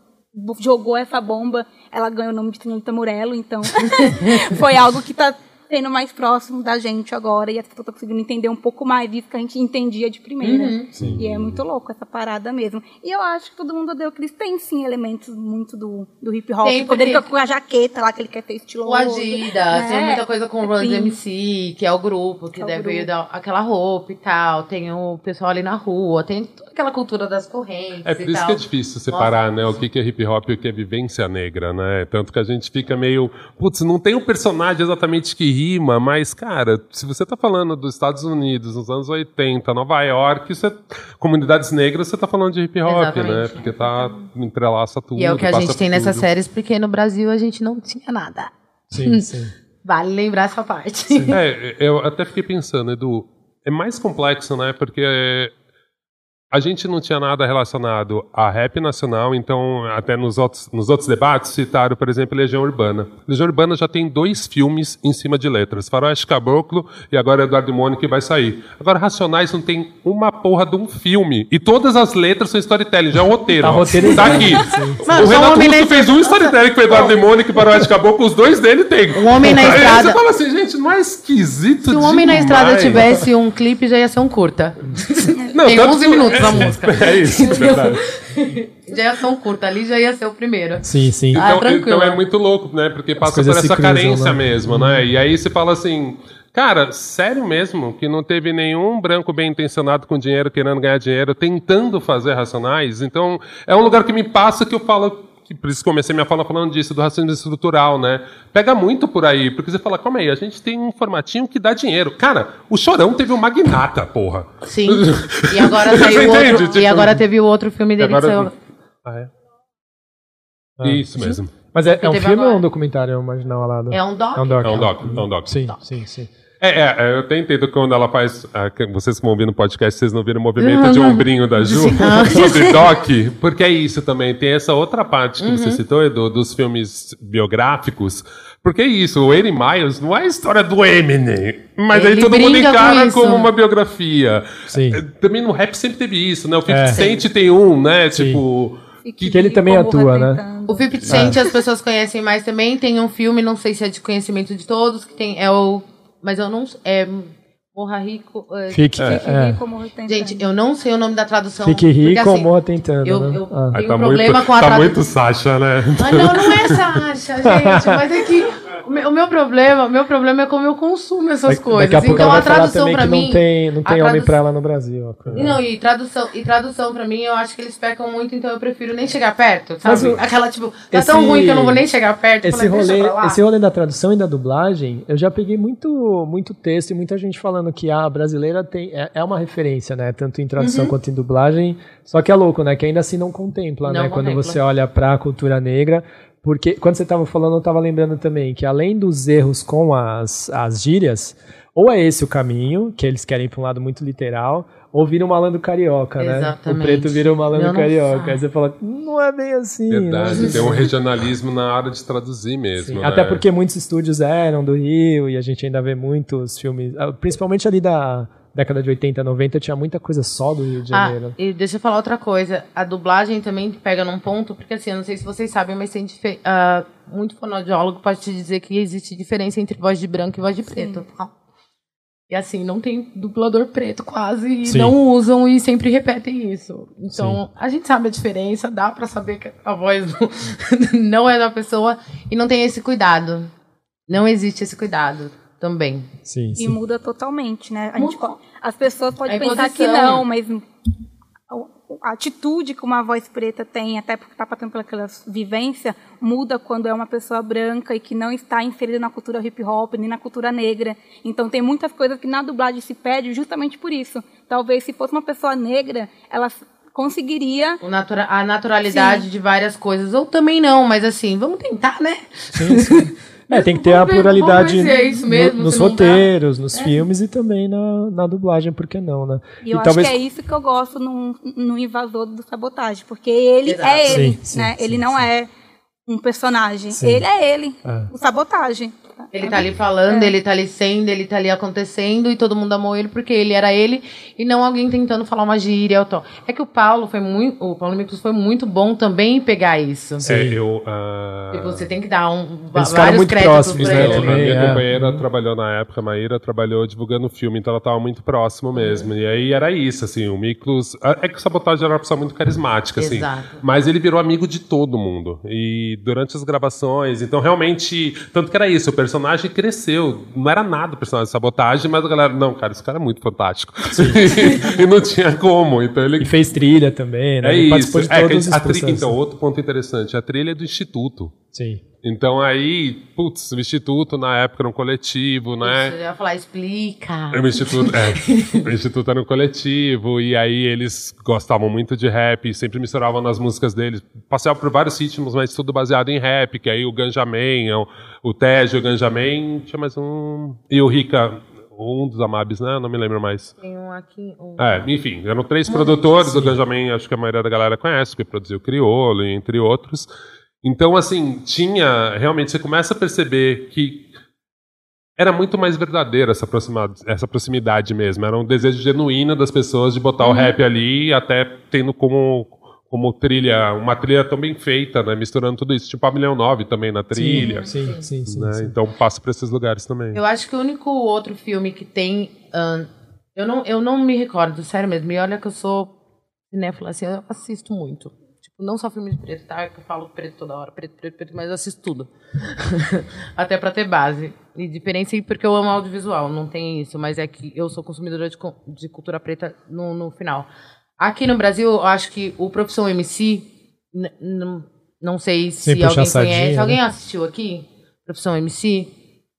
[0.59, 3.33] jogou essa bomba, ela ganhou o nome de senhorita Morello.
[3.33, 3.61] Então,
[4.59, 5.33] foi algo que tá
[5.69, 9.09] sendo mais próximo da gente agora e as pessoas estão conseguindo entender um pouco mais
[9.09, 10.63] disso que a gente entendia de primeira.
[10.63, 11.17] Uhum.
[11.19, 12.81] E é muito louco essa parada mesmo.
[13.03, 16.33] E eu acho que todo mundo odeia o Chris tem sim elementos muito do, do
[16.33, 16.65] hip hop.
[16.65, 18.91] Tem, Quando ele com a jaqueta lá que ele quer ser estiloso.
[18.91, 20.05] O Adidas, tem né?
[20.07, 20.87] muita coisa com o Run.
[20.87, 23.05] DMC, que é o grupo, que É o deve grupo.
[23.05, 24.63] dar aquela roupa e tal.
[24.63, 28.05] Tem o pessoal ali na rua, tem toda aquela cultura das correntes.
[28.05, 28.47] É por e isso tal.
[28.47, 30.71] que é difícil separar, né, o que que é hip hop e o que é
[30.71, 32.05] vivência negra, né?
[32.05, 36.33] Tanto que a gente fica meio, putz, não tem um personagem exatamente que rima, mas
[36.33, 40.73] cara, se você tá falando dos Estados Unidos nos anos 80, Nova York, você,
[41.17, 43.31] comunidades negras, você tá falando de hip hop, Exatamente.
[43.33, 43.47] né?
[43.47, 45.19] Porque tá entrelaça tudo.
[45.19, 47.79] E é o que a gente tem nessas séries, porque no Brasil a gente não
[47.79, 48.51] tinha nada.
[48.89, 49.45] Sim, sim.
[49.83, 51.05] Vale lembrar essa parte.
[51.31, 53.27] É, eu até fiquei pensando, Edu,
[53.65, 54.73] é mais complexo, né?
[54.73, 55.51] Porque
[56.55, 61.05] a gente não tinha nada relacionado a rap nacional, então até nos outros, nos outros
[61.07, 63.07] debates citaram, por exemplo, Legião Urbana.
[63.27, 67.73] Legião Urbana já tem dois filmes em cima de letras, Faroeste Caboclo e agora Eduardo
[67.73, 68.63] Mônica que vai sair.
[68.79, 73.11] Agora Racionais não tem uma porra de um filme e todas as letras são storytelling,
[73.11, 73.63] já é um roteiro.
[73.63, 73.75] Tá ó.
[73.75, 74.29] roteirizado.
[74.29, 74.53] Tá aqui.
[74.53, 77.53] Mano, o só Renato um homem Russo fez um storytelling com Eduardo e Mônica e
[77.53, 79.11] Faroeste Caboclo, os dois dele tem.
[79.17, 80.03] Um homem na Aí estrada.
[80.07, 82.45] Você fala assim, gente, não é esquisito Se o Homem na demais.
[82.45, 84.77] Estrada tivesse um clipe, já ia ser um curta.
[85.53, 86.87] Não, Tem tanto 11 que- minutos música.
[87.05, 87.99] É isso, é verdade.
[88.87, 90.79] Já ia ser um curta, ali já ia ser o primeiro.
[90.81, 91.35] Sim, sim.
[91.35, 91.87] Ah, Então, tranquilo.
[91.87, 92.89] então é muito louco, né?
[92.89, 94.33] Porque passa por essa cruzam, carência né?
[94.33, 95.05] mesmo, né?
[95.05, 96.17] E aí você fala assim,
[96.53, 101.33] cara, sério mesmo que não teve nenhum branco bem intencionado com dinheiro, querendo ganhar dinheiro,
[101.35, 103.01] tentando fazer racionais?
[103.01, 105.25] Então, é um lugar que me passa que eu falo.
[105.45, 108.25] Que Por isso comecei minha fala falando disso, do racismo estrutural, né?
[108.51, 111.59] Pega muito por aí, porque você fala, calma aí, a gente tem um formatinho que
[111.59, 112.11] dá dinheiro.
[112.17, 114.47] Cara, o Chorão teve um magnata, porra.
[114.63, 114.89] Sim.
[115.55, 116.51] E agora saiu entende?
[116.51, 116.67] outro.
[116.67, 118.51] Tipo- E agora teve o outro filme dele que Agora- saiu.
[119.05, 119.29] Ah, é?
[120.79, 120.87] Ah.
[120.89, 121.47] Isso mesmo.
[121.73, 122.49] Mas é, é um filme agora.
[122.49, 123.93] ou um documentário marginal alado?
[123.93, 124.37] É um doc?
[124.37, 124.65] É um doc.
[124.65, 125.47] É um doc, é um doc.
[125.47, 126.27] Sim, sim, sim.
[126.65, 128.45] É, é, é, eu até entendo quando ela faz.
[128.53, 131.47] ah, que vocês que vão ouvir no podcast, vocês não viram o movimento de ombrinho
[131.47, 131.81] da Ju
[132.31, 133.07] sobre Doc,
[133.39, 134.33] porque é isso também.
[134.35, 135.57] Tem essa outra parte que Uhum.
[135.57, 138.23] você citou, Edu, dos filmes biográficos.
[138.63, 142.21] Porque é isso, o Amy Miles não é a história do Eminem, mas aí Ele
[142.21, 143.19] todo mundo com encara isso.
[143.21, 144.43] como uma biografia.
[144.67, 144.91] Sim.
[144.93, 146.57] É, Também no rap sempre teve isso, né?
[146.57, 146.87] O 50 É.
[146.87, 148.09] Cent tem um, né?
[148.09, 148.25] Sim.
[148.25, 148.79] Tipo.
[149.05, 150.63] E Que ele também atua, né?
[150.67, 152.75] O 50 Cent as pessoas conhecem mais também.
[152.75, 155.39] Tem um filme, não sei se é de conhecimento de todos, que tem.
[155.39, 155.83] É o.
[156.25, 156.65] Mas eu não.
[156.83, 157.07] É.
[157.75, 158.47] Morra Rico.
[158.55, 159.47] é, Fique, Fique é.
[159.51, 160.09] rico, morra tentando.
[160.09, 161.65] Gente, eu não sei o nome da tradução.
[161.65, 163.37] Fique porque, rico ou assim, morra tentando, eu- né?
[163.37, 163.71] eu- Ah.
[163.75, 165.83] Tem tá um problema muito, com a tá tradu- muito Sasha, né?
[165.99, 167.85] Mas não, não é Sasha, gente.
[167.87, 168.47] Mas é que
[168.87, 171.89] o meu, o meu problema, o meu problema é como eu consumo essas coisas.
[171.89, 173.23] Daqui a pouco então a tradução que mim.
[173.25, 175.15] não tem, não a tem homem tradu- pra ela no Brasil.
[175.25, 178.59] Não, e tradução, e tradução pra mim, eu acho que eles pecam muito, então eu
[178.59, 180.09] prefiro nem chegar perto, sabe?
[180.09, 182.45] Mas Aquela, tipo, tá esse- tão ruim que eu não vou nem chegar perto.
[182.45, 186.91] Esse rolê, esse rolê da tradução e da dublagem, eu já peguei muito, muito texto
[186.91, 190.11] e muita gente falando que a brasileira tem, é, é uma referência, né?
[190.13, 190.89] Tanto em tradução Uhum.
[190.89, 191.77] quanto em dublagem.
[192.03, 192.75] Só que é louco, né?
[192.75, 194.09] Que ainda assim não contempla, Não né?
[194.09, 194.43] Quando contempla.
[194.43, 196.03] você olha pra cultura negra.
[196.45, 200.47] Porque quando você estava falando, eu estava lembrando também que além dos erros com as,
[200.51, 201.35] as gírias,
[201.73, 205.25] ou é esse o caminho, que eles querem para um lado muito literal, ou vira
[205.25, 206.35] um malandro carioca, né?
[206.35, 206.83] O Exatamente.
[206.83, 208.31] preto vira um malandro carioca.
[208.31, 209.89] Aí você fala, não é bem assim.
[209.89, 209.99] né?
[210.01, 212.93] Verdade, tem um regionalismo na hora de traduzir mesmo.
[212.93, 213.07] Sim, né?
[213.07, 217.11] Até porque muitos estúdios eram do Rio e a gente ainda vê muitos filmes, ah,
[217.11, 221.07] principalmente ali da década de 80, 90, tinha muita coisa só do Rio de Ah,
[221.07, 221.35] Janeiro.
[221.37, 222.63] e deixa eu falar outra coisa.
[222.73, 225.91] A dublagem também pega num ponto, porque assim, eu não sei se vocês sabem, mas
[225.91, 226.07] tem
[226.45, 230.55] ah, muito fonoaudiólogo pode te dizer que existe diferença entre voz de branco e voz
[230.55, 231.05] de preto.
[231.17, 231.29] tá?
[232.31, 234.77] E assim, não tem dublador preto quase, e Sim.
[234.79, 236.87] não usam e sempre repetem isso.
[236.97, 240.11] Então, a gente sabe a diferença, dá pra saber que a voz
[240.93, 241.99] não, não é da pessoa
[242.31, 243.45] e não tem esse cuidado.
[244.07, 246.03] Não existe esse cuidado também.
[246.23, 246.67] Sim, E sim.
[246.67, 247.91] muda totalmente, né?
[247.97, 248.17] Gente
[248.61, 250.17] as pessoas podem A pensar que imposição.
[250.17, 250.47] não, mas
[252.01, 256.87] a atitude que uma voz preta tem, até porque está passando pelaquela vivência, muda quando
[256.87, 260.17] é uma pessoa branca e que não está inserida na cultura hip hop nem na
[260.17, 260.97] cultura negra.
[261.23, 264.23] Então tem muitas coisas que na dublagem se pede justamente por isso.
[264.49, 266.51] Talvez se fosse uma pessoa negra, ela
[266.91, 270.13] conseguiria O natura- a naturalidade de várias coisas.
[270.13, 272.17] Ou também não, mas assim, vamos tentar, né?
[272.33, 273.17] Sim, sim.
[273.49, 277.27] É, tem que ter a pluralidade é isso no- mesmo, nos roteiros, nos filmes e
[277.27, 279.39] também na, na dublagem, por que não, né?
[279.63, 283.05] E eu talvez acho que é isso que eu gosto no, no invasor do sabotagem,
[283.07, 283.87] porque ele Exato.
[283.87, 284.75] é ele, Sim, sim, né?
[284.77, 285.47] sim, ele não é
[286.07, 287.07] um personagem, Sim.
[287.07, 288.05] ele é ele, É.
[288.11, 288.91] o sabotagem.
[289.31, 290.27] Ele tá ali falando, É.
[290.27, 293.53] ele tá ali sendo, ele tá ali acontecendo e todo mundo amou ele porque ele
[293.53, 294.01] era ele
[294.37, 295.99] e não alguém tentando falar uma gíria.
[295.99, 296.23] ou tal.
[296.47, 299.79] É que o Paulo foi muito, o Paulo Miklos foi muito bom também em pegar
[299.79, 300.17] isso.
[300.31, 303.87] É, eu, ah, Tipo, você tem que dar um Eles ficaram vários muito créditos próximos,
[303.87, 304.13] pra né, ele.
[304.13, 304.67] Eu, também, minha é.
[304.67, 308.71] companheira trabalhou na época, a Maíra trabalhou divulgando o filme, então ela tava muito próximo
[308.73, 309.13] mesmo.
[309.13, 310.95] E aí era isso, assim, o Miklos.
[311.21, 313.17] É que o Sabotagem era uma pessoa muito carismática, assim.
[313.17, 313.43] Exato.
[313.61, 315.39] Mas ele virou amigo de todo mundo.
[315.45, 318.13] E durante as gravações, então realmente.
[318.33, 320.25] Tanto que era isso, o personagem cresceu.
[320.35, 322.33] Não era nada o personagem de sabotagem, mas a galera.
[322.33, 323.73] Não, cara, esse cara é muito fantástico.
[324.81, 325.81] e não tinha como.
[325.81, 327.53] Então ele E fez trilha também, né?
[327.53, 327.97] é Ele isso.
[327.97, 328.89] É, a os tri- processos.
[328.89, 331.31] Então, outro ponto interessante, a trilha é do Instituto.
[331.55, 331.79] Sim.
[332.03, 335.89] Então aí, putz, o Instituto na época era um coletivo, né?
[335.89, 337.31] Você ia falar, explica.
[337.31, 342.53] O Instituto, é, o Instituto era um coletivo, e aí eles gostavam muito de rap,
[342.53, 344.03] sempre misturavam nas músicas deles.
[344.29, 347.87] Passeavam por vários ritmos, mas tudo baseado em rap, que aí o Ganjamin, o,
[348.21, 350.53] o Tejo, o Ganjamin, tinha mais um.
[350.69, 351.41] E o Rica,
[351.71, 352.79] um dos Amabis, né?
[352.79, 353.53] Não me lembro mais.
[353.53, 354.35] Tem um aqui.
[354.39, 354.61] Um...
[354.61, 358.25] É, enfim, eram três produtores, o Ganjamin, acho que a maioria da galera conhece, porque
[358.25, 360.05] produziu Criolo, entre outros.
[360.65, 362.17] Então, assim, tinha.
[362.17, 364.09] Realmente, você começa a perceber que
[365.17, 366.47] era muito mais verdadeira essa,
[367.05, 368.25] essa proximidade mesmo.
[368.25, 372.47] Era um desejo genuíno das pessoas de botar o rap ali, até tendo como,
[372.89, 375.15] como trilha, uma trilha tão bem feita, né?
[375.15, 375.87] Misturando tudo isso.
[375.87, 377.63] Tipo a Milhão 9 também na trilha.
[377.63, 378.39] Sim, sim, sim.
[378.39, 378.53] né?
[378.53, 378.65] sim.
[378.65, 380.17] Então passa por esses lugares também.
[380.17, 382.31] Eu acho que o único outro filme que tem.
[383.35, 385.11] eu, não, eu não me recordo, sério mesmo.
[385.11, 385.95] E olha que eu sou
[386.49, 388.11] cinéfila, assim, eu assisto muito.
[388.55, 389.67] Tipo, não só filme de preto, tá?
[389.67, 392.07] Que eu falo preto toda hora, preto, preto, preto, mas eu assisto tudo.
[393.35, 394.33] Até pra ter base.
[394.55, 396.97] E diferença porque eu amo audiovisual, não tem isso.
[396.97, 400.47] Mas é que eu sou consumidora de, de cultura preta no, no final.
[400.97, 403.43] Aqui no Brasil, eu acho que o Profissão MC,
[405.01, 406.55] não sei se Sem alguém sardinha, conhece.
[406.55, 406.61] né?
[406.61, 407.67] Alguém assistiu aqui?
[408.05, 408.87] Profissão MC?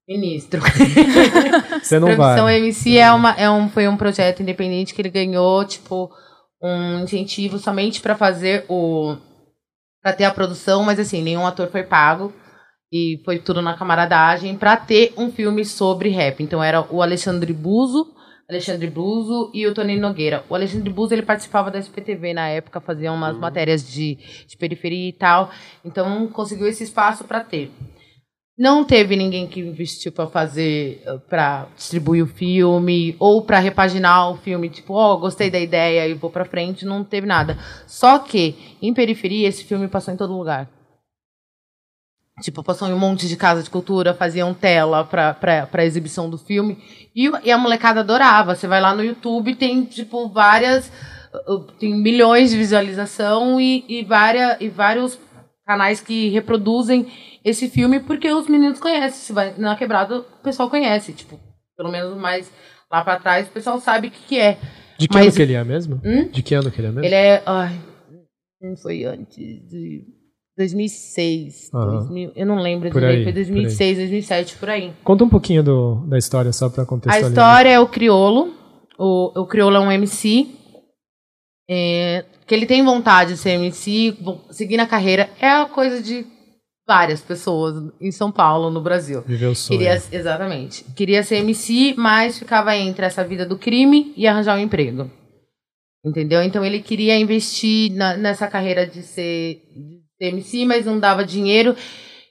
[0.06, 0.60] Ministro.
[1.82, 2.58] Você não Profissão vai.
[2.58, 6.10] MC é uma, é um, foi um projeto independente que ele ganhou, tipo,
[6.62, 9.16] um incentivo somente para fazer o.
[10.02, 12.32] para ter a produção, mas assim, nenhum ator foi pago.
[12.92, 16.42] E foi tudo na camaradagem para ter um filme sobre rap.
[16.42, 18.14] Então era o Alexandre Buzo,
[18.48, 20.44] Alexandre Buzo e o Tony Nogueira.
[20.48, 24.16] O Alexandre Buzo ele participava da SPTV na época, fazia umas matérias de,
[24.46, 25.50] de periferia e tal.
[25.84, 27.72] Então conseguiu esse espaço para ter.
[28.58, 34.36] Não teve ninguém que investiu para fazer, para distribuir o filme ou para repaginar o
[34.38, 37.58] filme, tipo, ó, gostei da ideia e vou para frente, não teve nada.
[37.86, 40.70] Só que em periferia esse filme passou em todo lugar.
[42.42, 46.28] Tipo, passou em um monte de casa de cultura, faziam tela pra, pra, pra exibição
[46.28, 46.78] do filme.
[47.14, 48.54] E, e a molecada adorava.
[48.54, 50.90] Você vai lá no YouTube, tem, tipo, várias.
[51.48, 55.18] uh, Tem milhões de visualização e, e, várias, e vários
[55.66, 57.06] canais que reproduzem
[57.44, 59.10] esse filme porque os meninos conhecem.
[59.20, 61.12] Se vai na quebrada, o pessoal conhece.
[61.12, 61.38] Tipo,
[61.76, 62.50] pelo menos mais
[62.90, 64.58] lá pra trás, o pessoal sabe o que, que é.
[64.98, 66.00] De que Mas- ano que ele é mesmo?
[66.04, 66.28] Hum?
[66.28, 67.04] De que ano que ele é mesmo?
[67.04, 67.42] Ele é.
[67.44, 67.78] Ai,
[68.82, 70.04] foi antes de.
[70.58, 71.70] 2006.
[71.74, 71.86] Aham.
[71.98, 73.44] 2000, eu não lembro Por aí, foi por aí.
[73.44, 74.90] 2006, 2007, por aí.
[75.04, 77.30] Conta um pouquinho do, da história, só pra A contextualizar.
[77.30, 78.54] história é o Criolo.
[78.98, 80.48] O, o Criolo é um MC.
[81.68, 84.16] é, que ele tem vontade de ser MC,
[84.50, 85.28] seguir na carreira.
[85.40, 86.24] É a coisa de
[86.86, 89.22] várias pessoas em São Paulo, no Brasil.
[89.26, 89.78] Viveu o sonho.
[89.80, 90.84] Queria, exatamente.
[90.94, 95.10] Queria ser MC, mas ficava entre essa vida do crime e arranjar um emprego.
[96.04, 96.42] Entendeu?
[96.42, 101.24] Então ele queria investir na- nessa carreira de ser, de ser MC, mas não dava
[101.24, 101.74] dinheiro.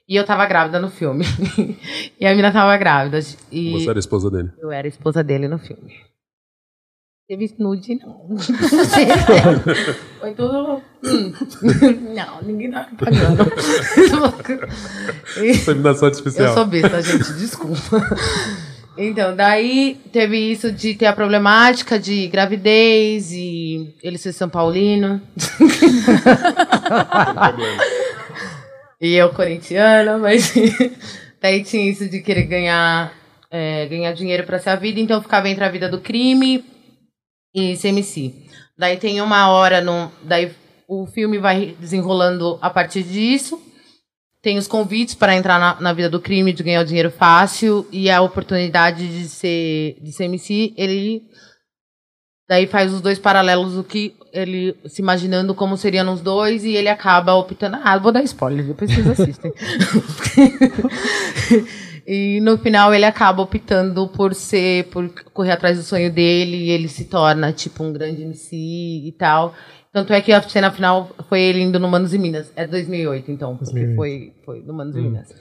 [0.08, 1.24] E eu tava grávida no filme.
[2.18, 3.18] e a mina tava grávida.
[3.52, 4.50] E Você era a esposa dele.
[4.58, 5.92] eu era a esposa dele no filme.
[7.28, 8.36] Teve nude, não.
[10.20, 10.80] Foi tudo.
[11.02, 11.32] Hum.
[12.14, 13.52] Não, ninguém tá pagando.
[15.44, 16.46] Inseminação artificial.
[16.46, 18.00] Eu sou besta, gente, desculpa.
[18.96, 25.20] Então, daí teve isso de ter a problemática de gravidez e ele ser São Paulino.
[29.00, 30.54] e eu corintiana, mas
[31.42, 33.12] daí tinha isso de querer ganhar,
[33.50, 36.64] é, ganhar dinheiro pra ser a vida, então eu ficava entre a vida do crime
[37.56, 38.34] e CMC.
[38.78, 40.12] Daí tem uma hora no.
[40.22, 40.52] Daí
[40.86, 43.60] o filme vai desenrolando a partir disso
[44.46, 47.84] tem os convites para entrar na, na vida do crime, de ganhar o dinheiro fácil
[47.90, 51.24] e a oportunidade de ser de ser MC, ele
[52.48, 56.76] daí faz os dois paralelos o que ele se imaginando como seriam os dois e
[56.76, 59.52] ele acaba optando, ah, vou dar spoiler, depois vocês assistem.
[62.06, 66.70] e no final ele acaba optando por ser por correr atrás do sonho dele e
[66.70, 69.52] ele se torna tipo um grande MC e tal.
[69.92, 72.52] Tanto é que a cena final foi ele indo no Manos e Minas.
[72.54, 73.96] É 2008, então, porque 2008.
[73.96, 75.34] foi, foi no Manos e Minas.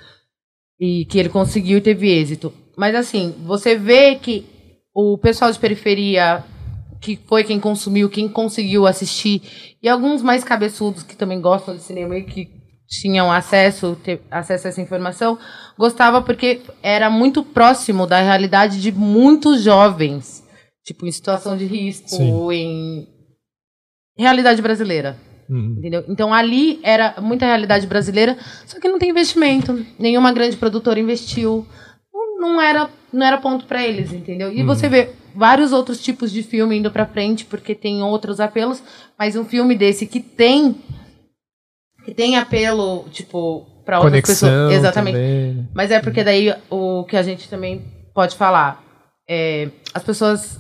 [0.80, 2.52] e que ele conseguiu e teve êxito.
[2.76, 4.46] Mas assim, você vê que
[4.94, 6.44] o pessoal de periferia,
[7.02, 11.82] que foi quem consumiu, quem conseguiu assistir, e alguns mais cabeçudos que também gostam de
[11.82, 12.50] cinema e que
[12.88, 15.38] tinham acesso, ter, acesso a essa informação,
[15.78, 20.44] gostava porque era muito próximo da realidade de muitos jovens,
[20.84, 22.52] tipo em situação de risco, Sim.
[22.52, 23.08] em
[24.18, 25.18] realidade brasileira.
[25.50, 25.76] Uhum.
[25.78, 26.04] Entendeu?
[26.08, 29.86] Então ali era muita realidade brasileira, só que não tem investimento.
[30.00, 31.66] Nenhuma grande produtora investiu.
[32.40, 34.52] Não, era, não era ponto para eles, entendeu?
[34.52, 38.82] E você vê vários outros tipos de filme indo para frente porque tem outros apelos,
[39.18, 40.76] mas um filme desse que tem
[42.06, 45.16] que tem apelo, tipo, para outras Conexão pessoas, exatamente.
[45.16, 45.70] também.
[45.74, 47.84] Mas é porque daí o que a gente também
[48.14, 48.84] pode falar.
[49.28, 50.60] É, as pessoas.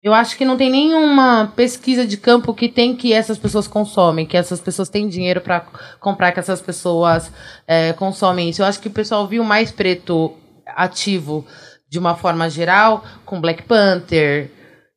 [0.00, 4.24] Eu acho que não tem nenhuma pesquisa de campo que tem que essas pessoas consomem,
[4.24, 5.66] que essas pessoas têm dinheiro para
[5.98, 7.32] comprar, que essas pessoas
[7.66, 8.62] é, consomem isso.
[8.62, 10.34] Eu acho que o pessoal viu mais preto
[10.66, 11.44] ativo
[11.90, 14.50] de uma forma geral com Black Panther,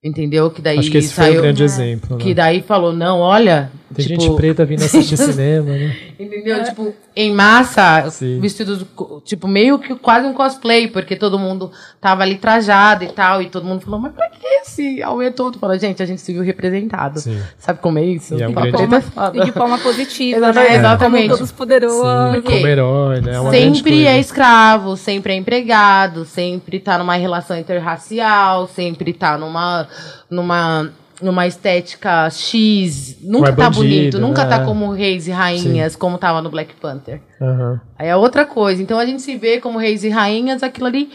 [0.04, 0.50] entendeu?
[0.50, 2.18] Que daí Acho que esse foi saiu, o grande exemplo.
[2.18, 2.24] né?
[2.24, 5.96] que daí falou não, olha, Tem tipo, gente preta vindo assistir cinema, né?
[6.22, 6.64] Entendeu?
[6.64, 8.40] Tipo, em massa, Sim.
[8.40, 8.86] vestidos,
[9.26, 13.50] tipo, meio que quase um cosplay, porque todo mundo tava ali trajado e tal, e
[13.50, 15.60] todo mundo falou, mas pra que esse auê todo?
[15.60, 17.20] Fala, gente, a gente se viu representado.
[17.20, 17.42] Sim.
[17.58, 18.36] Sabe como é isso?
[18.36, 19.38] E é um grande- é.
[19.42, 20.78] E de forma positiva, Exatamente, né?
[20.78, 21.24] exatamente.
[21.28, 22.02] Como todos poderosos.
[22.36, 22.54] Por quê?
[22.56, 23.32] Como herói, né?
[23.36, 29.88] É sempre é escravo, sempre é empregado, sempre tá numa relação interracial, sempre tá numa,
[30.30, 30.92] numa,
[31.22, 34.50] numa estética X, nunca é tá bandido, bonito, nunca né?
[34.50, 37.22] tá como reis e rainhas, como tava no Black Panther.
[37.42, 37.82] Aham.
[37.98, 38.82] Aí é outra coisa.
[38.82, 41.10] Então a gente se vê como reis e rainhas, aquilo ali.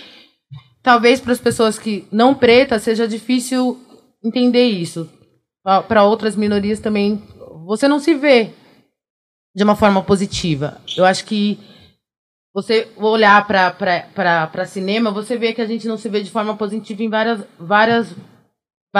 [0.83, 3.79] Talvez para as pessoas que não pretas seja difícil
[4.25, 5.09] entender isso.
[5.89, 7.21] Para outras minorias também,
[7.67, 8.51] você não se vê
[9.55, 10.81] de uma forma positiva.
[10.97, 11.59] Eu acho que
[12.55, 17.03] você olhar para cinema, você vê que a gente não se vê de forma positiva
[17.03, 18.15] em várias várias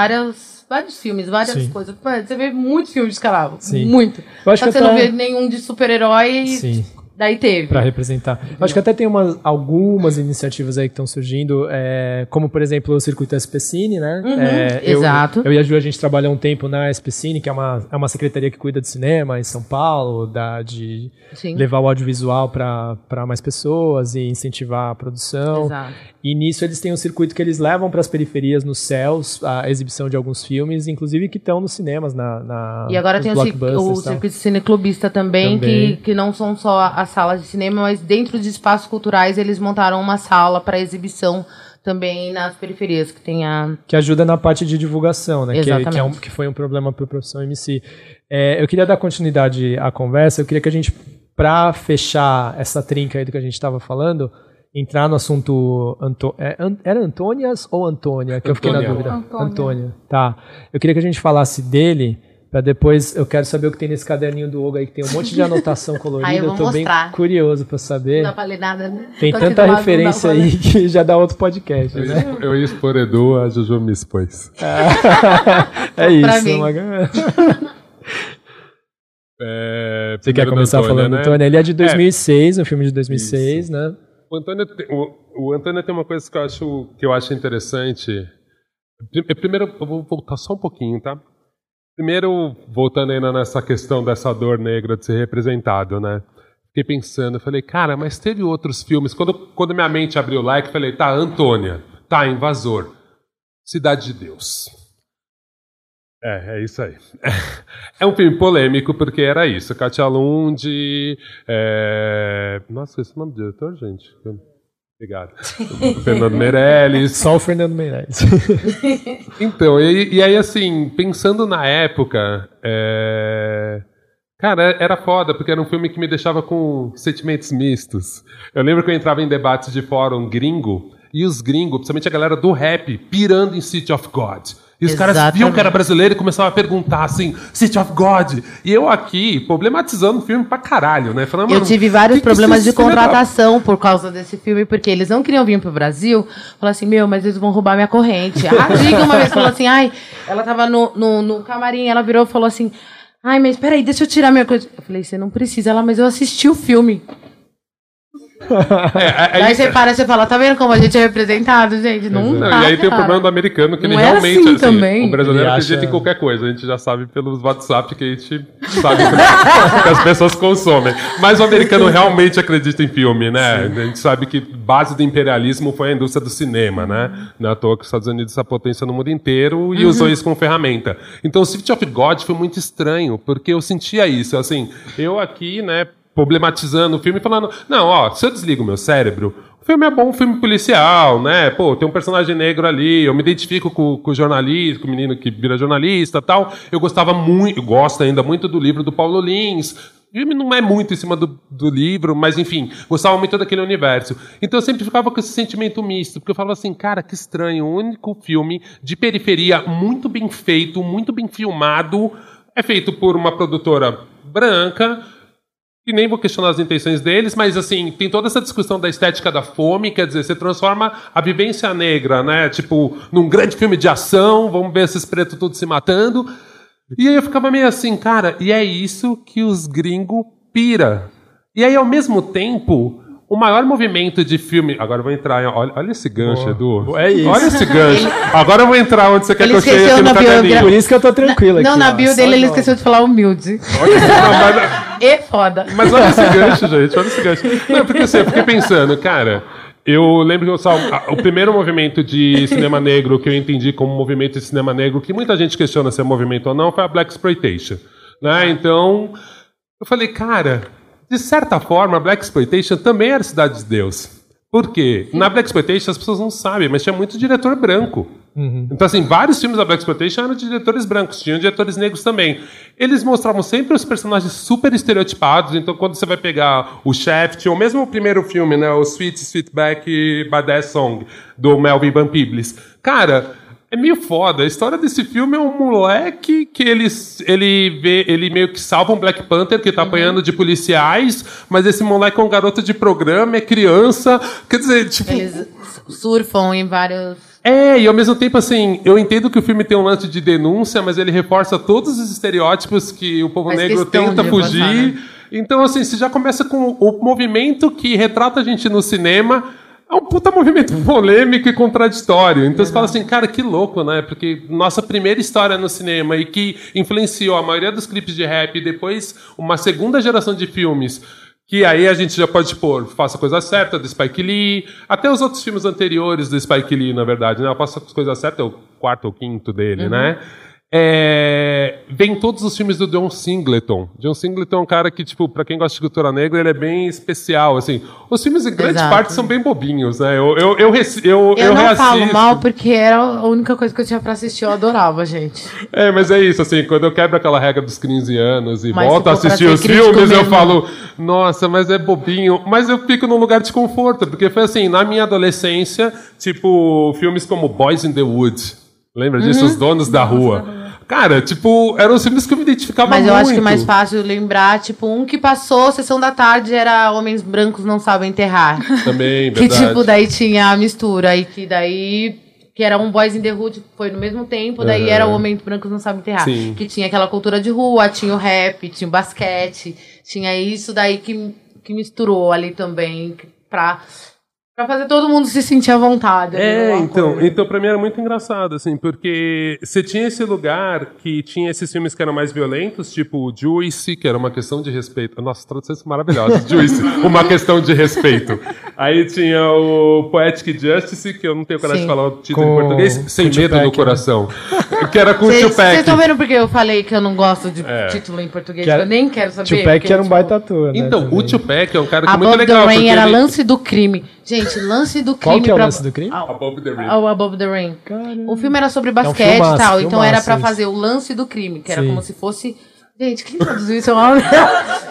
[0.01, 1.71] várias vários filmes, várias Sim.
[1.71, 1.95] coisas.
[2.27, 3.87] Você vê muitos filmes de escravo, Sim.
[3.87, 4.21] muito.
[4.45, 6.85] Eu acho Só que você não até- vê nenhum de super-herói Sim.
[7.17, 7.69] daí teve.
[7.69, 8.41] Pra representar.
[8.59, 12.61] Eu acho que até tem umas, algumas iniciativas aí que estão surgindo, é, como por
[12.63, 14.23] exemplo o Circuito SPCine, né?
[14.25, 15.41] Uhum, É, eu- exato.
[15.45, 17.97] Eu, e a Ju, a gente trabalhou um tempo na SPCine, que é uma, é
[17.97, 21.55] uma secretaria que cuida de cinema em São Paulo, da, de Sim.
[21.55, 25.67] levar o audiovisual para mais pessoas e incentivar a produção.
[25.67, 25.93] Exato.
[26.27, 29.71] E nisso eles têm um circuito que eles levam para as periferias, nos céus, a
[29.71, 33.93] exibição de alguns filmes, inclusive que estão nos cinemas, na, na E agora tem o,
[33.93, 35.95] o circuito cineclubista também, Também.
[35.95, 39.61] Que, que não são só as salas de cinema, mas dentro de espaços culturais eles
[39.61, 41.47] montaram uma sala para exibição
[41.85, 43.79] também nas periferias, que tem a...
[43.87, 45.53] que ajuda na parte de divulgação, né?
[45.53, 45.93] Que, Exatamente.
[45.93, 47.81] que, é um- que foi um problema para o professor MC.
[48.29, 50.41] É, eu queria dar continuidade à conversa.
[50.41, 50.93] Eu queria que a gente,
[51.37, 54.29] para fechar essa trinca aí do que a gente estava falando,
[54.75, 55.97] entrar no assunto.
[56.01, 58.41] Anto, é, An- era Antônias ou Antônia?
[58.41, 59.13] Que eu fiquei na dúvida.
[59.13, 59.47] Antônia.
[59.47, 59.95] Antônia.
[60.09, 60.37] Tá.
[60.73, 62.19] Eu queria que a gente falasse dele.
[62.49, 65.05] Pra depois, eu quero saber o que tem nesse caderninho do Hugo aí, que tem
[65.05, 66.29] um monte de anotação colorida.
[66.31, 67.03] Aí eu vou tô mostrar.
[67.07, 68.23] bem curioso para saber.
[68.23, 69.09] Não dá pra ler nada, né?
[69.19, 72.37] Tem Tô tanta referência pra aí que já dá outro podcast, Eu né?
[72.41, 74.53] ia, eu ia expor Edu, a Juju me expôs.
[75.97, 76.59] é isso.
[76.59, 76.77] Pra
[79.39, 81.21] É, Você quer começar Antônia, falando do né?
[81.23, 81.45] Antônio?
[81.45, 83.93] Ele é de 2006, um filme de 2006, né?
[84.37, 87.33] O Antônio, tem, o, o Antônio tem uma coisa que eu acho, que eu acho
[87.33, 88.13] interessante.
[89.11, 91.19] Pri- Primeiro, eu vou voltar só um pouquinho, tá?
[91.97, 96.23] Primeiro, voltando ainda nessa questão dessa dor negra de ser representado, né?
[96.67, 99.15] Fiquei pensando, falei, cara, mas teve outros filmes.
[99.15, 102.95] Quando, quando minha mente abriu o like, falei, tá, Antônia, tá, Invasor,
[103.65, 104.67] Cidade de Deus.
[106.23, 106.95] É, é isso aí.
[108.01, 109.75] É um filme polêmico porque era isso.
[109.75, 110.67] Katia Lund.
[111.47, 112.61] É...
[112.69, 114.07] Nossa, esse é o nome do diretor, gente?
[114.97, 115.33] Obrigado.
[116.03, 117.17] Fernando Meirelles.
[117.17, 118.21] Só o Fernando Meirelles.
[119.39, 123.83] Então, e, e aí, assim, pensando na época, é,
[124.39, 128.25] cara, era foda, porque era um filme que me deixava com sentimentos mistos.
[128.55, 132.11] Eu lembro que eu entrava em debates de fórum gringo, e os gringos, principalmente a
[132.11, 134.53] galera do rap, pirando em City of God.
[134.79, 135.55] E os caras viam Exatamente.
[135.55, 138.41] que era brasileiro e começavam a perguntar assim, City of God.
[138.63, 141.25] E eu aqui, problematizando o filme pra caralho, né?
[141.25, 144.37] Falando, Eu "Mano, tive vários que que problemas de filha da contratação por causa desse
[144.37, 146.27] filme, porque eles não queriam vir pro Brasil.
[146.61, 148.47] Falaram assim, meu, mas eles vão roubar minha corrente.
[148.47, 149.91] A Giga uma vez falou assim, ai,
[150.29, 152.71] ela tava no, no, no camarim, ela virou e falou assim,
[153.25, 154.69] ai, mas peraí, deixa eu tirar minha coisa.
[154.77, 155.71] Eu falei, você não precisa.
[155.71, 157.03] Ela, mas eu assisti o filme.
[158.39, 161.81] É, é, é, você para e você fala, tá vendo como a gente é representado,
[161.81, 162.11] gente?
[162.11, 163.03] Não, Não, tá, e aí tem o cara.
[163.03, 165.09] problema do americano, que ele Não é realmente, assim assim, também.
[165.09, 166.45] o brasileiro Ele acredita acha- em qualquer coisa.
[166.45, 168.45] A gente já sabe pelos WhatsApp que a gente
[168.81, 170.95] sabe que as pessoas consomem.
[171.21, 173.71] Mas o americano realmente acredita em filme, né?
[173.75, 177.11] A gente sabe que base do imperialismo foi a indústria do cinema, né?
[177.41, 179.85] Não é à toa que os Estados Unidos é a potência no mundo inteiro e
[179.87, 180.97] usou isso como ferramenta.
[181.25, 184.37] Então, o City of God foi muito estranho, porque eu sentia isso.
[184.37, 184.69] Assim,
[184.99, 185.87] eu aqui, né,
[186.17, 189.91] problematizando o filme, falando: não, ó, se eu desligo o meu cérebro, o filme é
[189.91, 191.51] bom, um filme policial, né?
[191.51, 194.91] Pô, tem um personagem negro ali, eu me identifico com, com o jornalista, com o
[194.91, 196.53] menino que vira jornalista tal.
[196.73, 199.95] Eu gostava muito, gosto ainda muito do livro do Paulo Lins.
[200.11, 204.17] Filme não é muito em cima do, do livro, mas enfim, gostava muito daquele universo.
[204.41, 207.67] Então eu sempre ficava com esse sentimento misto, porque eu falava assim, cara, que estranho,
[207.67, 212.13] o único filme de periferia muito bem feito, muito bem filmado,
[212.55, 215.03] é feito por uma produtora branca,
[215.87, 219.31] e nem vou questionar as intenções deles, mas assim, tem toda essa discussão da estética
[219.31, 223.89] da fome, quer dizer, você transforma a vivência negra, né, tipo, num grande filme de
[223.89, 226.27] ação, vamos ver esses pretos todos se matando.
[226.99, 231.11] E aí eu ficava meio assim, cara, e é isso que os gringos pira.
[231.55, 234.77] E aí, ao mesmo tempo, o maior movimento de filme.
[234.79, 235.43] Agora eu vou entrar.
[235.43, 236.97] em- Olha, olha esse gancho, Edu.
[236.97, 237.29] É isso.
[237.29, 238.07] Olha esse gancho.
[238.33, 240.15] Agora eu vou entrar onde você quer Ele que eu chegue esqueceu aqui no na
[240.15, 240.61] caderninho.
[240.61, 241.69] Por isso que eu tô tranquilo aqui.
[241.69, 243.61] Não, na bio dele ele esqueceu de falar humilde.
[243.81, 245.67] Olha, E foda.
[245.77, 247.43] Mas olha esse gancho, gente, olha esse gancho.
[247.69, 249.43] Não, porque assim, eu fiquei pensando, cara,
[249.85, 250.73] eu lembro que eu
[251.13, 255.13] o primeiro movimento de cinema negro que eu entendi como movimento de cinema negro, que
[255.13, 257.77] muita gente questiona se é movimento ou não, foi a Black Exploitation.
[258.23, 258.49] Né?
[258.49, 259.13] Então,
[259.81, 260.63] eu falei, cara,
[261.11, 264.11] de certa forma, a Black Exploitation também era Cidade de Deus.
[264.51, 265.09] Por quê?
[265.13, 268.07] Na Black Exploitation as pessoas não sabem, mas tinha muito diretor branco.
[268.39, 272.41] Então, assim, vários filmes da Black Exploitation eram de diretores brancos, tinham diretores negros também.
[272.77, 277.57] Eles mostravam sempre os personagens super estereotipados, então quando você vai pegar o Shaft, ou
[277.57, 281.07] mesmo o primeiro filme, né, o Sweet Sweetback Badass Song,
[281.39, 282.59] do Melvin Van Peebles.
[282.83, 283.35] Cara,
[283.71, 284.43] é meio foda.
[284.43, 286.87] A história desse filme é um moleque que ele,
[287.27, 291.67] ele, vê, ele meio que salva um Black Panther que tá apanhando de policiais, mas
[291.67, 294.21] esse moleque é um garoto de programa, é criança.
[294.49, 295.11] Quer dizer, tipo.
[295.13, 295.49] Eles
[295.89, 297.19] surfam em vários.
[297.43, 300.21] É, e ao mesmo tempo, assim, eu entendo que o filme tem um lance de
[300.21, 304.61] denúncia, mas ele reforça todos os estereótipos que o povo Faz negro tenta fugir.
[304.61, 305.03] reforçar, né?
[305.31, 309.45] Então, assim, você já começa com o movimento que retrata a gente no cinema.
[309.89, 312.45] É um puta movimento polêmico e contraditório.
[312.45, 314.03] Então você fala assim, cara, que louco, né?
[314.03, 318.57] Porque nossa primeira história no cinema e que influenciou a maioria dos clipes de rap
[318.57, 321.03] e depois uma segunda geração de filmes
[321.49, 325.09] que aí a gente já pode pôr Faça a Coisa Certa, do Spike Lee, até
[325.09, 327.55] os outros filmes anteriores do Spike Lee, na verdade, né?
[327.57, 330.19] Faça a Coisa Certa é o quarto ou quinto dele, né?
[330.73, 333.89] É, vem todos os filmes do John Singleton.
[333.99, 336.53] John Singleton é um cara que, tipo, pra quem gosta de cultura negra, ele é
[336.53, 337.81] bem especial, assim.
[338.11, 338.91] Os filmes, em grande Exato.
[338.95, 340.19] parte, são bem bobinhos, né?
[340.19, 341.85] Eu, eu, eu, reci- eu, Eu, não reassisto.
[341.85, 344.45] falo mal porque era a única coisa que eu tinha pra assistir.
[344.45, 345.45] Eu adorava, gente.
[345.73, 348.89] É, mas é isso, assim, quando eu quebro aquela regra dos 15 anos e Mas
[348.89, 350.25] volto a assistir os filmes, eu mesmo.
[350.31, 352.43] falo, nossa, mas é bobinho.
[352.47, 357.25] Mas eu fico num lugar de conforto, porque foi assim, na minha adolescência, tipo, filmes
[357.25, 358.66] como Boys in the Wood.
[358.97, 359.41] Lembra disso?
[359.41, 359.47] Uhum.
[359.47, 360.45] Os Donos da Rua.
[360.89, 363.11] Cara, tipo, eram os filmes que eu me identificava Mas muito.
[363.11, 366.93] eu acho que é mais fácil lembrar, tipo, um que passou, sessão da tarde, era
[366.93, 368.59] Homens Brancos Não Sabem Enterrar.
[368.85, 369.67] Também, que, verdade.
[369.67, 371.17] tipo, daí tinha a mistura.
[371.17, 372.21] E que daí.
[372.55, 374.89] Que era um Boys in the Hood, foi no mesmo tempo, daí Uhum.
[374.89, 376.25] era Homens Brancos Não Sabem Enterrar.
[376.25, 376.55] Sim.
[376.57, 380.97] Que tinha aquela cultura de rua, tinha o rap, tinha o basquete, tinha isso daí
[380.97, 383.15] que, que misturou ali também
[383.51, 383.81] pra,
[384.57, 386.35] pra fazer todo mundo se sentir à vontade.
[386.35, 387.27] É, no então, acordo.
[387.27, 391.71] então pra mim era muito engraçado, assim, porque você tinha esse lugar que tinha esses
[391.71, 395.21] filmes que eram mais violentos, tipo Juice, que era uma questão de respeito.
[395.21, 396.45] Nossa, traduções maravilhosas.
[396.49, 398.41] Juice, uma questão de respeito.
[398.79, 401.87] Aí tinha o Poetic Justice, que eu não tenho coragem Sim.
[401.89, 403.77] de falar o título Com- em português, Sem com Medo Tupac, no né?
[403.77, 404.29] Coração.
[404.91, 405.77] Que era com o Vocês Tupac.
[405.81, 407.89] estão vendo porque eu falei que eu não gosto de É.
[407.89, 408.65] título em português?
[408.65, 409.49] Que era- eu nem quero saber.
[409.59, 410.79] Tupac porque, era um tipo, baita ator, né?
[410.79, 411.19] Então, também.
[411.19, 412.65] o Tupac é um cara que é muito legal.
[412.65, 414.03] Rain porque era ele- lance do crime.
[414.27, 415.37] Gente, lance do crime.
[415.37, 416.11] Qual que é o pra- lance do crime?
[416.13, 416.87] Above the Rim.
[416.89, 417.75] o Above the.
[417.85, 418.33] Caramba.
[418.33, 420.43] O filme era sobre basquete filmaço, e tal, então era pra esse.
[420.43, 421.89] fazer o lance do crime, que era Sim.
[421.89, 422.57] como se fosse.
[422.99, 423.91] Gente, quem traduziu isso?
[423.91, 423.97] Eu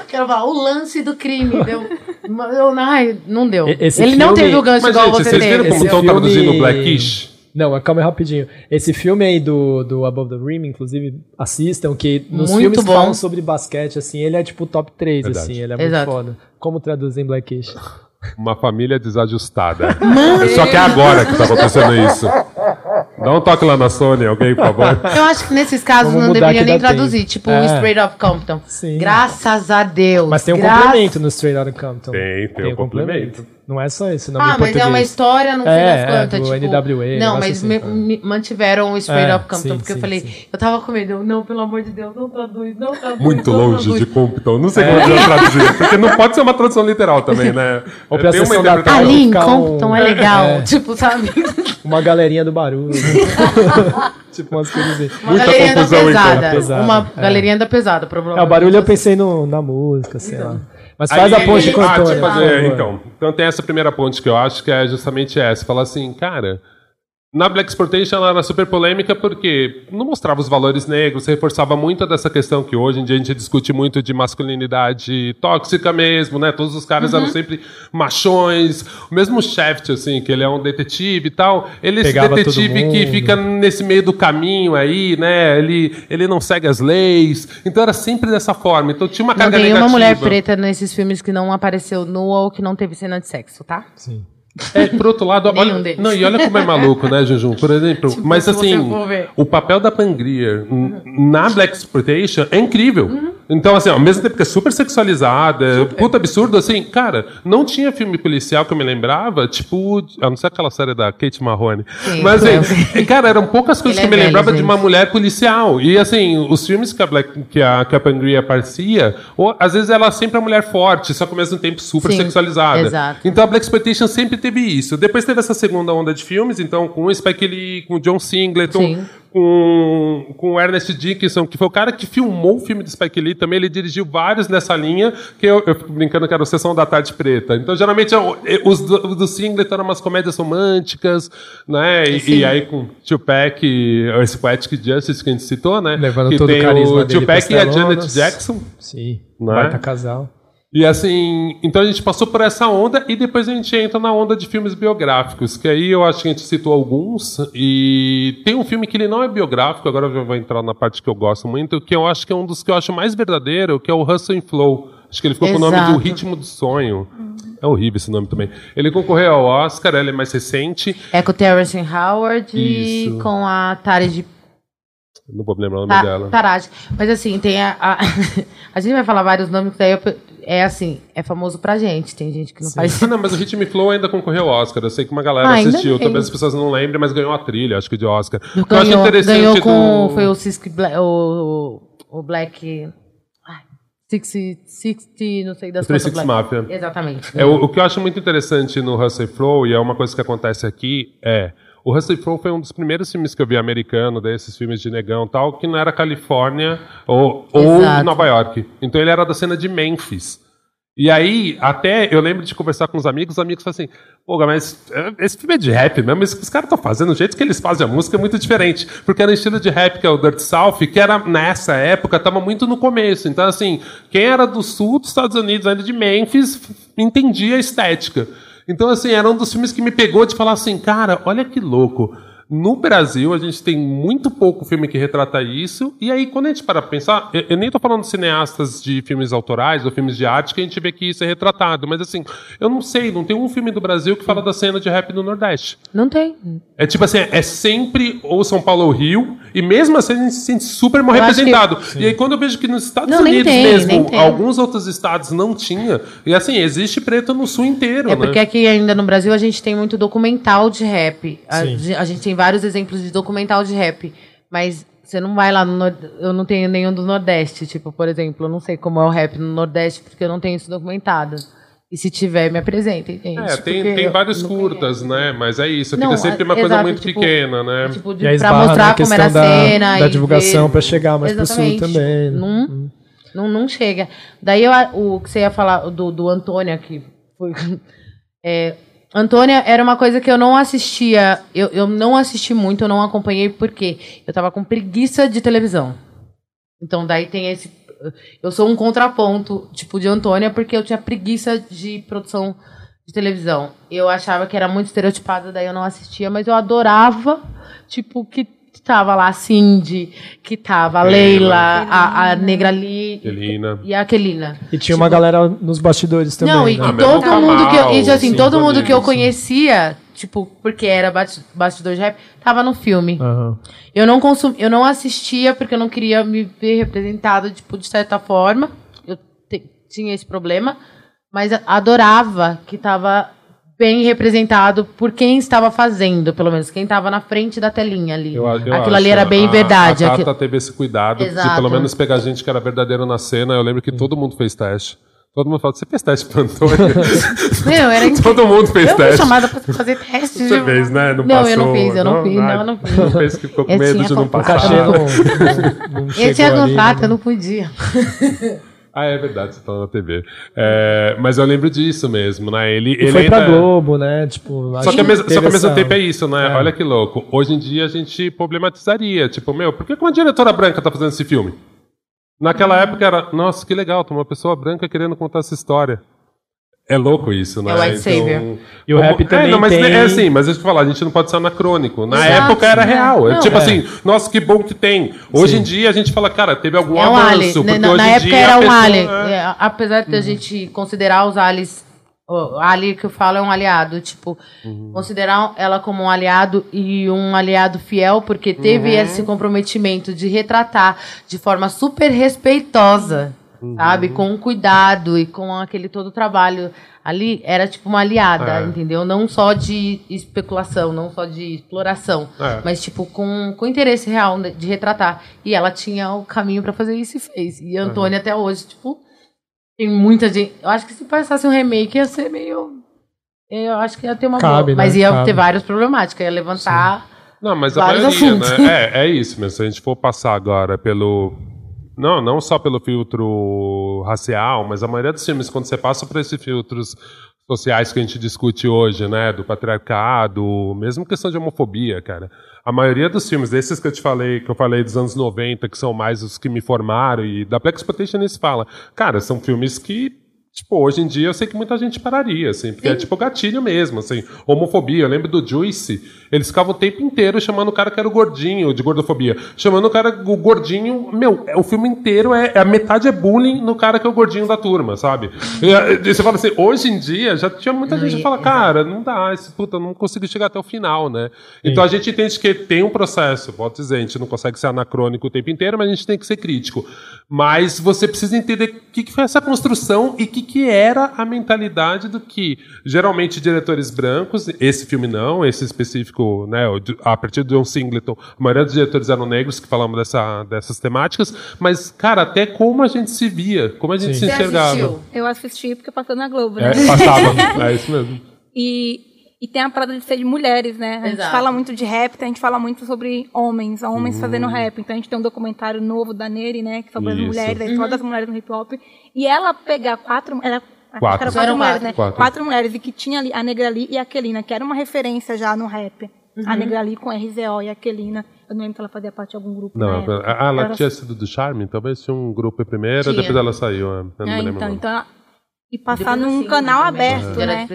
[0.07, 1.63] quero falar, o lance do crime.
[1.63, 1.81] Deu...
[1.83, 3.67] Eu- Ai, não deu.
[3.79, 5.57] Esse Ele não filme- teve o gancho Mas, igual gente, você vocês teve.
[5.57, 7.35] viram como estão filme- traduzindo Blackish?
[7.53, 8.47] Não, calma aí rapidinho.
[8.69, 12.85] Esse filme aí do, do Above the Rim, inclusive, assistam, que nos Muito filmes que
[12.85, 12.93] bom.
[12.93, 15.43] falam sobre basquete, assim, ele é tipo top 3, Verdade.
[15.51, 16.11] assim, ele é muito Exato.
[16.11, 16.37] foda.
[16.59, 17.73] Como traduzir em Blackish?
[18.37, 19.89] Uma família desajustada.
[20.55, 22.25] Só que é agora que tá acontecendo isso.
[23.17, 24.99] Dá um toque lá na Sony, alguém, por favor.
[25.15, 26.93] Eu acho que nesses casos Vamos não deveria nem dá tempo.
[26.95, 27.65] traduzir, tipo É.
[27.65, 28.61] Straight Off Compton.
[28.67, 28.97] Sim.
[28.97, 30.27] Graças a Deus.
[30.29, 32.11] Mas tem um Gra- complemento no Straight Outta Compton.
[32.11, 33.45] Tem, tem um complemento.
[33.67, 34.85] Não é só esse nome Ah, em mas português.
[34.85, 36.39] é uma história, não sei É, das é, quantas.
[36.39, 37.87] do tipo, NWA, Não, mas assim, me- tá.
[37.87, 40.33] me- mantiveram o Straight É, Off Compton, sim, porque eu sim, falei, sim.
[40.53, 43.19] eu tava com medo, eu, não, pelo amor de Deus, não traduz, não traduz.
[43.19, 43.99] Muito não longe traduz.
[43.99, 44.57] de Compton.
[44.59, 45.77] Não sei como eu traduzir.
[45.79, 47.81] Porque não pode ser uma tradução literal também, né?
[48.07, 48.99] Ou pra Tem uma interpretação-.
[48.99, 50.61] Ali em ficar um- Compton é legal, É.
[50.61, 51.31] tipo, sabe?
[51.83, 52.91] Uma galerinha do barulho.
[54.31, 55.09] tipo umas coisas assim.
[55.23, 56.23] Uma Muita galerinha da confusão, então.
[56.23, 56.49] pesada.
[56.51, 57.21] Pesada, Uma é.
[57.21, 58.45] galerinha da pesada, É, provavelmente.
[58.45, 60.57] o barulho eu pensei no, na música, sei lá.
[60.97, 62.21] Mas faz Aí- a ponte com o ah, Antônio.
[62.21, 62.73] fazer, favor.
[62.73, 62.99] então.
[63.17, 65.65] Então tem essa primeira ponte que eu acho que é justamente essa.
[65.65, 66.61] Falar assim, cara,
[67.35, 72.07] na Black Exploitation ela era super polêmica porque não mostrava os valores negros, reforçava muito
[72.07, 76.53] dessa questão que hoje em dia a gente discute muito de masculinidade tóxica mesmo, né?
[76.53, 77.19] Todos os caras Uhum.
[77.19, 77.59] eram sempre
[77.91, 78.83] machões.
[79.11, 82.35] O mesmo Shaft, assim, que ele é um detetive e tal, ele é esse Pegava
[82.35, 85.57] detetive que fica nesse meio do caminho aí, né?
[85.59, 87.47] Ele, ele não segue as leis.
[87.65, 88.93] Então era sempre dessa forma.
[88.93, 89.91] Então tinha uma Não carga tem uma negativa.
[89.91, 93.61] mulher preta nesses filmes que não apareceu nua ou que não teve cena de sexo,
[93.65, 93.85] tá?
[93.95, 94.23] Sim.
[94.73, 95.99] É, por outro lado, olha, deles.
[95.99, 97.55] não, e olha como é maluco, né, Jujum?
[97.55, 98.89] Por exemplo, mas se você assim,
[99.35, 101.01] o papel da Pangrier n-
[101.31, 103.05] na Black Exploitation é incrível.
[103.07, 103.35] Uhum.
[103.47, 107.63] Então, assim, ao mesmo tempo que é super sexualizada, é puta absurdo, assim, cara, não
[107.63, 111.43] tinha filme policial que eu me lembrava, tipo, a não ser aquela série da Kate
[111.43, 111.85] Marrone.
[112.03, 114.77] Sim, mas, assim, cara, eram poucas coisas Ele que eu é me lembrava de uma
[114.77, 115.79] mulher policial.
[115.79, 119.73] E, assim, os filmes que a, Black, que a, que a Pangria aparecia, ou, às
[119.73, 122.79] vezes ela é sempre a mulher forte, só que ao mesmo tempo super Sim, sexualizada.
[122.81, 123.19] exato.
[123.23, 124.95] Então a Black Exploitation sempre teve isso.
[124.95, 128.19] Depois teve essa segunda onda de filmes, então com o Spike Lee, com o John
[128.19, 129.05] Singleton, Sim.
[129.31, 133.19] com, com o Ernest Dickinson, que foi o cara que filmou o filme do Spike
[133.19, 136.45] Lee também, ele dirigiu vários nessa linha, que eu, eu fico brincando que era o
[136.45, 137.55] Sessão da Tarde Preta.
[137.55, 141.29] Então geralmente eu- eu- os do, do Singleton eram umas comédias românticas,
[141.67, 142.07] né?
[142.09, 143.65] E, e aí com Tupac,
[144.21, 145.95] esse Poetic Justice que a gente citou, né?
[145.95, 148.13] Levando que todo o tem carisma o dele Tupac e a Janet.
[148.13, 148.61] Jackson.
[148.79, 149.19] Sim.
[149.39, 149.63] Não é?
[149.63, 150.29] Baita casal.
[150.75, 154.11] E assim, então a gente passou por essa onda e depois a gente entra na
[154.11, 157.39] onda de filmes biográficos, que aí eu acho que a gente citou alguns.
[157.53, 161.01] E tem um filme que ele não é biográfico, agora eu vou entrar na parte
[161.01, 163.15] que eu gosto muito, que eu acho que é um dos que eu acho mais
[163.15, 164.91] verdadeiro, que é o Hustle and Flow.
[165.09, 165.97] Acho que ele ficou com o nome de O Exato.
[165.99, 167.07] Ritmo do Sonho.
[167.61, 168.49] É horrível esse nome também.
[168.75, 170.93] Ele concorreu ao Oscar, ele é mais recente.
[171.13, 173.15] É com o Terrence Howard Isso.
[173.15, 174.25] e com a Tari de
[175.27, 176.29] Não vou lembrar o nome Ta- dela.
[176.29, 176.69] Taraj.
[176.97, 177.75] Mas assim, tem a.
[177.79, 177.97] A,
[178.75, 179.99] a gente vai falar vários nomes, que daí eu
[180.43, 182.15] é assim, é famoso pra gente.
[182.15, 183.01] Tem gente que não faz.
[183.01, 184.83] Ah, não, mas o e Flow ainda concorreu ao Oscar.
[184.83, 185.97] Eu sei que uma galera Ah, assistiu.
[185.97, 188.39] Talvez as pessoas não lembrem, mas ganhou a trilha, acho que de Oscar.
[188.39, 190.07] Que eu acho Ganhou, interessante ganhou com.
[190.09, 190.95] do- Foi o Cisco Black.
[190.99, 192.93] O, o Black.
[193.47, 193.61] ai,
[194.07, 196.27] 60, 60, não sei das 36 quantas Black.
[196.27, 196.75] Mafia.
[196.75, 197.31] Exatamente.
[197.35, 200.13] É, o, o que eu acho muito interessante no Hustle Flow, e é uma coisa
[200.13, 201.51] que acontece aqui, é.
[201.85, 204.89] O Hustle Flow foi um dos primeiros filmes que eu vi americano, desses filmes de
[204.89, 207.79] negão e tal, que não era Califórnia ou, ou.
[208.03, 208.65] Nova York.
[208.81, 210.43] Então ele era da cena de Memphis.
[210.97, 213.89] E aí, até eu lembro de conversar com os amigos, os amigos falam assim,
[214.25, 217.11] pô, mas é, esse filme é de rap mesmo, isso que os caras estão fazendo,
[217.11, 218.87] o jeito que eles fazem a música é muito diferente.
[219.05, 222.17] Porque era um estilo de rap que é o Dirt South, que era nessa época,
[222.17, 223.27] estava muito no começo.
[223.27, 223.79] Então, assim,
[224.09, 226.59] quem era do sul dos Estados Unidos, ainda de Memphis,
[226.97, 228.27] entendia a estética.
[228.67, 231.59] Então, assim, era um dos filmes que me pegou de falar assim, cara, olha que
[231.59, 232.15] louco.
[232.49, 235.95] No Brasil, a gente tem muito pouco filme que retrata isso.
[235.99, 238.83] E aí, quando a gente para pra pensar, eu, eu nem tô falando de cineastas
[238.83, 241.87] de filmes autorais ou filmes de arte que a gente vê que isso é retratado.
[241.87, 242.23] Mas assim,
[242.59, 245.11] eu não sei, não tem um filme do Brasil que fala da cena de rap
[245.11, 245.77] no Nordeste.
[245.91, 246.35] Não tem.
[246.77, 250.33] É tipo assim, é sempre ou São Paulo ou Rio, e mesmo assim a gente
[250.33, 251.79] se sente super mal Eu representado.
[251.97, 255.31] E aí quando eu vejo que nos Estados Não, Unidos tem, mesmo, alguns outros estados
[255.31, 258.23] não tinha, e assim, existe preto no sul inteiro, É né?
[258.23, 261.39] porque aqui ainda no Brasil a gente tem muito documental de rap.
[261.49, 264.13] A, a gente tem vários exemplos de documental de rap.
[264.51, 265.97] Mas você não vai lá no Nord...
[266.19, 269.09] Eu não tenho nenhum do Nordeste, tipo, por exemplo, eu não sei como é o
[269.09, 271.35] rap no Nordeste, porque eu não tenho isso documentado.
[271.91, 273.39] E se tiver, me apresentem, gente.
[273.39, 275.31] É, tem, tem vários curtas, né?
[275.37, 277.89] Mas é isso, Não, fica sempre uma é- coisa exato, muito tipo- pequena, né?
[277.93, 279.99] Tipo, E de, aí pra mostrar como era a da- cena.
[279.99, 281.79] da e divulgação pra chegar mais pro sul Exatamente.
[281.93, 282.39] também, né?
[282.39, 282.91] Não,
[283.35, 284.09] não, não chega.
[284.41, 287.03] Daí eu, o que você ia falar do, do Antônio aqui.
[287.37, 287.51] Foi,
[288.43, 288.75] é,
[289.13, 291.41] Antônia era uma coisa que eu não assistia.
[291.53, 295.95] Eu, eu não assisti muito, eu não acompanhei porque eu tava com preguiça de televisão.
[296.81, 297.71] Então daí tem esse.
[298.41, 302.55] Eu sou um contraponto, tipo, de Antônia, porque eu tinha preguiça de produção
[303.07, 303.71] de televisão.
[303.89, 307.41] Eu achava que era muito estereotipada, daí eu não assistia, mas eu adorava,
[307.87, 308.45] tipo, que
[308.85, 310.13] tava lá a Cindy,
[310.43, 311.55] que tava a Leila,
[311.89, 313.79] a, a Negra Lee Elina.
[313.83, 314.59] e a Aquelina.
[314.71, 316.53] E tinha uma galera nos bastidores também.
[316.53, 316.85] Não, e né?
[316.87, 319.05] Ah, todo mundo que eu, e, assim, todo mundo que eu Sim.
[319.05, 321.11] conhecia tipo, porque era
[321.53, 323.17] bastidor de rap, tava no filme.
[323.19, 323.57] Aham.
[323.93, 324.53] Eu não consum...
[324.57, 328.69] eu não assistia porque eu não queria me ver representado, tipo, de certa forma.
[329.05, 329.17] Eu
[329.49, 330.77] te- tinha esse problema,
[331.33, 333.29] mas a- adorava que tava
[333.77, 338.33] bem representado por quem estava fazendo, pelo menos quem estava na frente da telinha ali.
[338.35, 340.05] Eu, eu Aquilo acho, ali era bem a- verdade.
[340.05, 341.55] A aquilo- Tata teve esse cuidado de Exato.
[341.55, 343.53] pelo menos pegar gente que era verdadeiro na cena.
[343.53, 344.97] Eu lembro que todo mundo fez teste.
[345.33, 346.77] Todo mundo fala, você fez teste pro Antônio?
[347.65, 348.33] Meu, era incrível.
[348.33, 349.17] todo mundo fez eu fui teste.
[349.21, 350.37] chamada pra fazer teste.
[350.47, 351.09] Você tipo- fez, né?
[351.13, 351.49] Não, Não, passou.
[351.49, 352.95] eu não fiz, eu não, fiz, Ah, não, eu não fiz.
[352.97, 354.69] Não fez que ficou com Eu medo tinha de não passar.
[354.69, 354.93] não, não,
[356.07, 357.05] não Eu tinha contrato, né?
[357.05, 357.69] eu não podia.
[358.97, 360.23] Ah, é verdade, você tá na TV.
[360.55, 362.71] É, mas eu lembro disso mesmo, né?
[362.71, 364.25] Ele, ele foi pra ainda- Globo, né?
[364.25, 366.53] Tipo, Só que, ao mesmo, só que ao mesmo tempo é isso, né?
[366.53, 366.55] É.
[366.55, 367.25] Olha que louco.
[367.29, 369.27] Hoje em dia a gente problematizaria.
[369.27, 371.53] Tipo, meu, por que uma diretora branca tá fazendo esse filme?
[372.39, 376.01] Naquela época era, nossa, que legal, tem uma pessoa branca querendo contar essa história.
[376.87, 377.71] É louco isso, né?
[377.71, 378.57] É o white savior.
[378.87, 380.81] E o rap é, também não, mas tem- é assim, mas deixa eu te falar,
[380.81, 382.05] a gente não pode ser anacrônico.
[382.05, 382.93] Na Exato, época era né?
[382.93, 383.27] real.
[383.27, 383.59] É Não, tipo é.
[383.59, 385.15] assim, nossa, que bom que tem.
[385.33, 387.45] Hoje em dia a gente fala, cara, teve algum É um ali.
[387.45, 387.63] avanço.
[387.63, 388.97] Na, Porque na- hoje na época era um pessoa- ali.
[388.99, 389.31] é.
[389.33, 391.83] É, apesar de a gente considerar os alis.
[392.27, 393.99] O ali que eu falo é um aliado.
[394.01, 394.37] Tipo,
[394.93, 400.97] considerar ela como um aliado e um aliado fiel, porque teve esse comprometimento de retratar
[401.27, 403.33] de forma super respeitosa,
[403.75, 404.09] sabe?
[404.09, 406.71] Com cuidado e com aquele todo o trabalho.
[407.03, 408.63] Ali era tipo uma aliada, É.
[408.63, 409.05] entendeu?
[409.05, 412.61] Não só de especulação, não só de exploração, É.
[412.65, 415.21] mas tipo com, com interesse real de retratar.
[415.43, 417.59] E ela tinha o caminho pra fazer isso e fez.
[417.61, 418.97] E a Antônia até hoje, tipo,
[419.77, 420.53] tem muita gente.
[420.63, 422.73] Eu acho que se passasse um remake ia ser meio.
[423.51, 424.77] Eu acho que ia ter uma Cabe, boa.
[424.83, 425.01] Mas né?
[425.01, 425.25] ia Cabe.
[425.25, 426.25] ter várias problemáticas.
[426.25, 427.07] Ia levantar.
[427.39, 428.57] Não, mas a maioria, assuntos.
[428.57, 428.91] né?
[428.95, 429.51] É, é isso mesmo.
[429.57, 431.33] Se a gente for passar agora pelo.
[431.97, 436.17] Não, não só pelo filtro racial, mas a maioria dos filmes, quando você passa por
[436.19, 436.95] esses filtros
[437.49, 439.31] sociais que a gente discute hoje, né?
[439.31, 442.29] Do patriarcado, mesmo questão de homofobia, cara.
[442.65, 445.69] A maioria dos filmes, desses que eu te falei, que eu falei dos anos 90,
[445.69, 448.65] que são mais os que me formaram, e da Black Exploitation se fala.
[448.95, 450.24] Cara, são filmes que
[450.55, 453.61] Tipo, hoje em dia eu sei que muita gente pararia, assim, porque é tipo gatilho
[453.61, 454.23] mesmo, assim.
[454.47, 456.01] Homofobia, eu lembro do Juice,
[456.31, 459.35] eles ficavam o tempo inteiro chamando o cara que era o gordinho, de gordofobia.
[459.57, 463.59] Chamando o cara, o gordinho, meu, é- o filme inteiro é, a metade é bullying
[463.61, 465.29] no cara que é o gordinho da turma, sabe?
[465.61, 468.81] E, e você fala assim, hoje em dia já tinha muita gente que fala, cara,
[468.85, 471.31] não dá, esse puta, não consigo chegar até o final, né?
[471.65, 474.67] Então a gente entende que tem um processo, pode dizer, a gente não consegue ser
[474.67, 476.85] anacrônico o tempo inteiro, mas a gente tem que ser crítico.
[477.27, 481.11] Mas você precisa entender o que, que foi essa construção e o que, que era
[481.17, 486.65] a mentalidade do que geralmente diretores brancos, esse filme não, esse específico, né,
[487.03, 490.79] a partir do John Singleton, a maioria dos diretores eram negros que falavam dessa, dessas
[490.79, 494.67] temáticas, mas, cara, até como a gente se via, como a gente se Você enxergava.
[494.71, 494.99] assistiu?
[495.13, 496.71] Eu assisti porque passou na Globo, né?
[496.71, 497.33] É, passava,
[497.67, 498.21] é isso mesmo.
[498.55, 499.01] E,
[499.41, 500.97] e tem a parada de ser de mulheres, né?
[501.03, 501.31] A gente Exato.
[501.31, 504.21] fala muito de rap, então a gente fala muito sobre homens, homens Uhum.
[504.21, 504.79] fazendo rap.
[504.79, 506.81] Então a gente tem um documentário novo da Neri, né?
[506.83, 507.27] Que sobre as Isso.
[507.27, 508.71] mulheres, a história das mulheres no hip hop.
[509.15, 510.39] E ela pegar quatro.
[510.43, 511.31] Ela, acho Quatro.
[511.31, 511.83] quatro mulheres, quatro.
[511.87, 511.93] né?
[511.93, 512.15] Quatro.
[512.17, 512.73] Quatro mulheres.
[512.73, 515.55] E que tinha ali a Negra Lee e a Aquelina, que era uma referência já
[515.55, 516.09] no rap.
[516.45, 518.25] A Negra Lee com RZO e a Aquelina.
[518.49, 519.79] Eu não lembro se ela fazia parte de algum grupo.
[519.79, 520.21] Não, época.
[520.25, 523.15] ah, ela Era- tinha sido do Charme, talvez tinha um grupo primeiro, Tinha.
[523.15, 524.57] depois ela saiu, é, eu não É, me lembro.
[524.57, 525.07] então, então ela-
[525.71, 527.67] E passar Depois num assim, canal aberto, de né?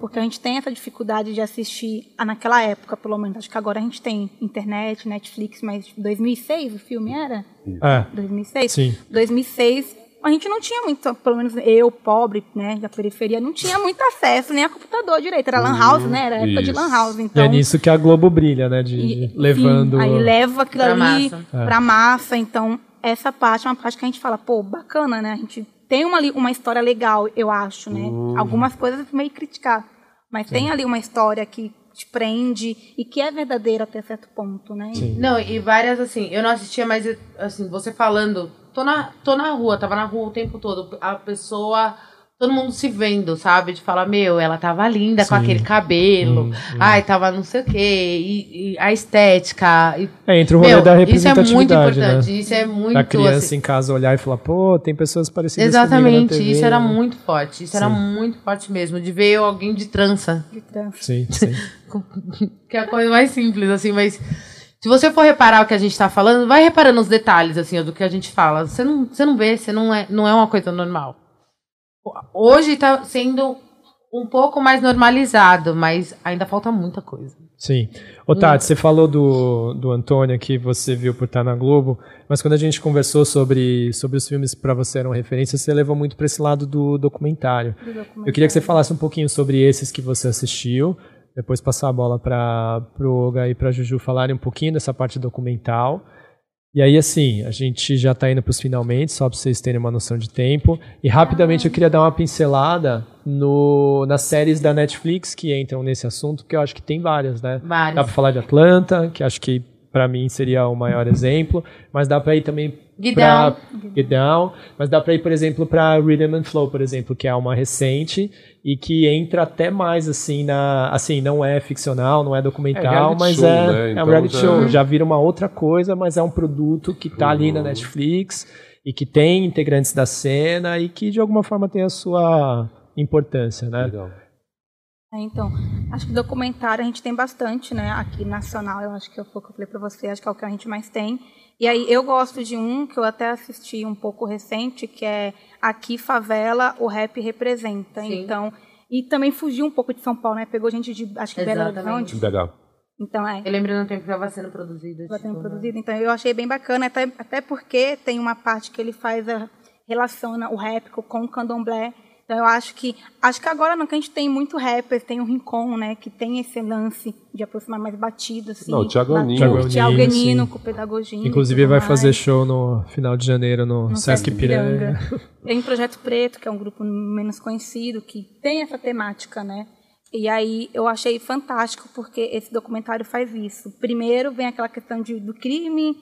[0.00, 3.38] Porque a gente tem essa dificuldade de assistir, ah, naquela época, pelo menos.
[3.38, 7.44] Acho que agora a gente tem internet, Netflix, mas 2006 o filme era?
[7.82, 8.72] É, 2006?
[8.72, 8.94] Sim.
[9.10, 13.78] 2006, a gente não tinha muito, pelo menos eu, pobre, né, da periferia, não tinha
[13.78, 15.48] muito acesso nem a computador direito.
[15.48, 16.26] Era lan house, né?
[16.26, 16.90] Era época de lan Isso.
[16.94, 17.18] house.
[17.18, 18.82] e Então, é nisso que a Globo brilha, né?
[18.82, 19.96] De, e- levando.
[19.98, 21.46] sim, aí leva aquilo Pra ali massa.
[21.50, 22.36] pra massa.
[22.36, 25.32] Então, essa parte é uma parte que a gente fala, pô, bacana, né?
[25.32, 28.10] A gente tem uma, ali- uma história legal, eu acho, né?
[28.36, 29.84] Algumas coisas meio criticar.
[30.30, 34.74] Mas tem ali uma história que te prende e que é verdadeira até certo ponto,
[34.74, 34.92] né?
[35.16, 37.06] Não, e várias, assim, eu não assistia, mas,
[37.38, 41.14] assim, você falando, tô na, tô na rua, tava na rua o tempo todo, a
[41.14, 41.94] pessoa,
[42.38, 43.72] todo mundo se vendo, sabe?
[43.72, 45.40] De falar, meu, ela tava linda com Sim.
[45.40, 49.94] aquele cabelo, ai, tava não sei o quê, e, e a estética.
[49.98, 52.38] E, É, entre o rolê meu, da isso é muito representatividade, importante, né?
[52.38, 55.68] isso é muito, Da criança assim, em casa olhar e falar, pô, tem pessoas parecidas
[55.68, 56.86] Exatamente, comigo na TV, isso era né?
[56.86, 57.94] muito forte, isso era Sim.
[57.94, 61.02] muito forte mesmo, de ver alguém de trança, De trânsito.
[61.02, 61.54] Sim, sim.
[62.68, 64.20] que é a coisa mais simples, assim, mas
[64.86, 67.82] se você for reparar o que a gente tá falando, vai reparando os detalhes, assim,
[67.82, 68.68] do que a gente fala.
[68.68, 71.16] Você não, você não vê, você não é, não é uma coisa normal.
[72.32, 73.56] Hoje tá sendo
[74.14, 77.34] um pouco mais normalizado, mas ainda falta muita coisa.
[77.58, 77.88] Sim.
[78.24, 82.40] Ô, Tati, você falou do, do Antônio que você viu por estar na Globo, mas
[82.40, 86.16] quando a gente conversou sobre, sobre os filmes para você eram referências, você levou muito
[86.16, 87.74] para esse lado do documentário.
[88.24, 90.96] Eu queria que você falasse um pouquinho sobre esses que você assistiu,
[91.36, 94.94] depois passar a bola para o Olga e para a Juju falarem um pouquinho dessa
[94.94, 96.02] parte documental.
[96.74, 99.78] E aí, assim, a gente já está indo para os finalmente, só para vocês terem
[99.78, 100.78] uma noção de tempo.
[101.02, 106.06] E rapidamente eu queria dar uma pincelada no, nas séries da Netflix que entram nesse
[106.06, 107.60] assunto, que eu acho que tem várias, né?
[107.64, 107.94] Várias.
[107.96, 112.06] Dá para falar de Atlanta, que acho que para mim seria o maior exemplo, mas
[112.06, 112.74] dá para ir também
[113.14, 113.56] para.
[113.94, 117.26] Get Down, mas dá para ir, por exemplo, para Rhythm and Flow, por exemplo, que
[117.26, 118.30] é uma recente
[118.68, 122.82] e que entra até mais assim na, assim, não é ficcional, não é É documental,
[122.90, 123.72] reality mas show, é, né?
[123.72, 126.92] é um Então reality já- show, já vira uma outra coisa, mas é um produto
[126.92, 127.66] que tá ali na Uhum.
[127.66, 128.44] Netflix
[128.84, 133.70] e que tem integrantes da cena e que de alguma forma tem a sua importância,
[133.70, 133.84] né?
[133.84, 134.10] Legal.
[135.14, 135.48] É, então,
[135.92, 137.90] acho que documentário a gente tem bastante, né?
[137.90, 140.34] Aqui nacional, eu acho que o que eu falei para você, acho que é o
[140.34, 141.20] que a gente mais tem.
[141.58, 145.32] E aí eu gosto de um que eu até assisti um pouco recente, que é
[145.60, 148.02] Aqui Favela, o Rap Representa.
[148.02, 148.22] Sim.
[148.22, 148.52] Então,
[148.90, 150.46] e também fugiu um pouco de São Paulo, né?
[150.46, 151.62] Pegou gente de, acho que Belo.
[151.62, 152.16] Horizonte.
[152.16, 152.52] Legal.
[153.00, 153.42] Então, é.
[153.44, 155.02] Eu lembro no tempo que estava sendo produzido.
[155.02, 155.78] Estava tipo, sendo produzido.
[155.78, 159.50] Então, eu achei bem bacana, até, até porque tem uma parte que ele faz, a,
[159.88, 161.92] relaciona o rap com o candomblé.
[162.26, 165.20] Então, eu acho que, acho que agora não, que a gente tem muito rapper, tem
[165.20, 168.68] o Rincon, né, que tem esse lance de aproximar mais batido, assim.
[168.68, 169.68] Não, o Thiago na- Aninho.
[169.68, 169.96] Thiago
[170.48, 171.20] com pedagogia.
[171.24, 171.86] Inclusive vai mais.
[171.86, 174.98] fazer show no final de janeiro no, No Sesc Sesc Piranga.
[175.44, 179.64] Tem Projeto Preto, que é um grupo menos conhecido, que tem essa temática, né?
[180.12, 183.70] E aí eu achei fantástico, porque esse documentário faz isso.
[183.78, 185.96] Primeiro vem aquela questão de, do crime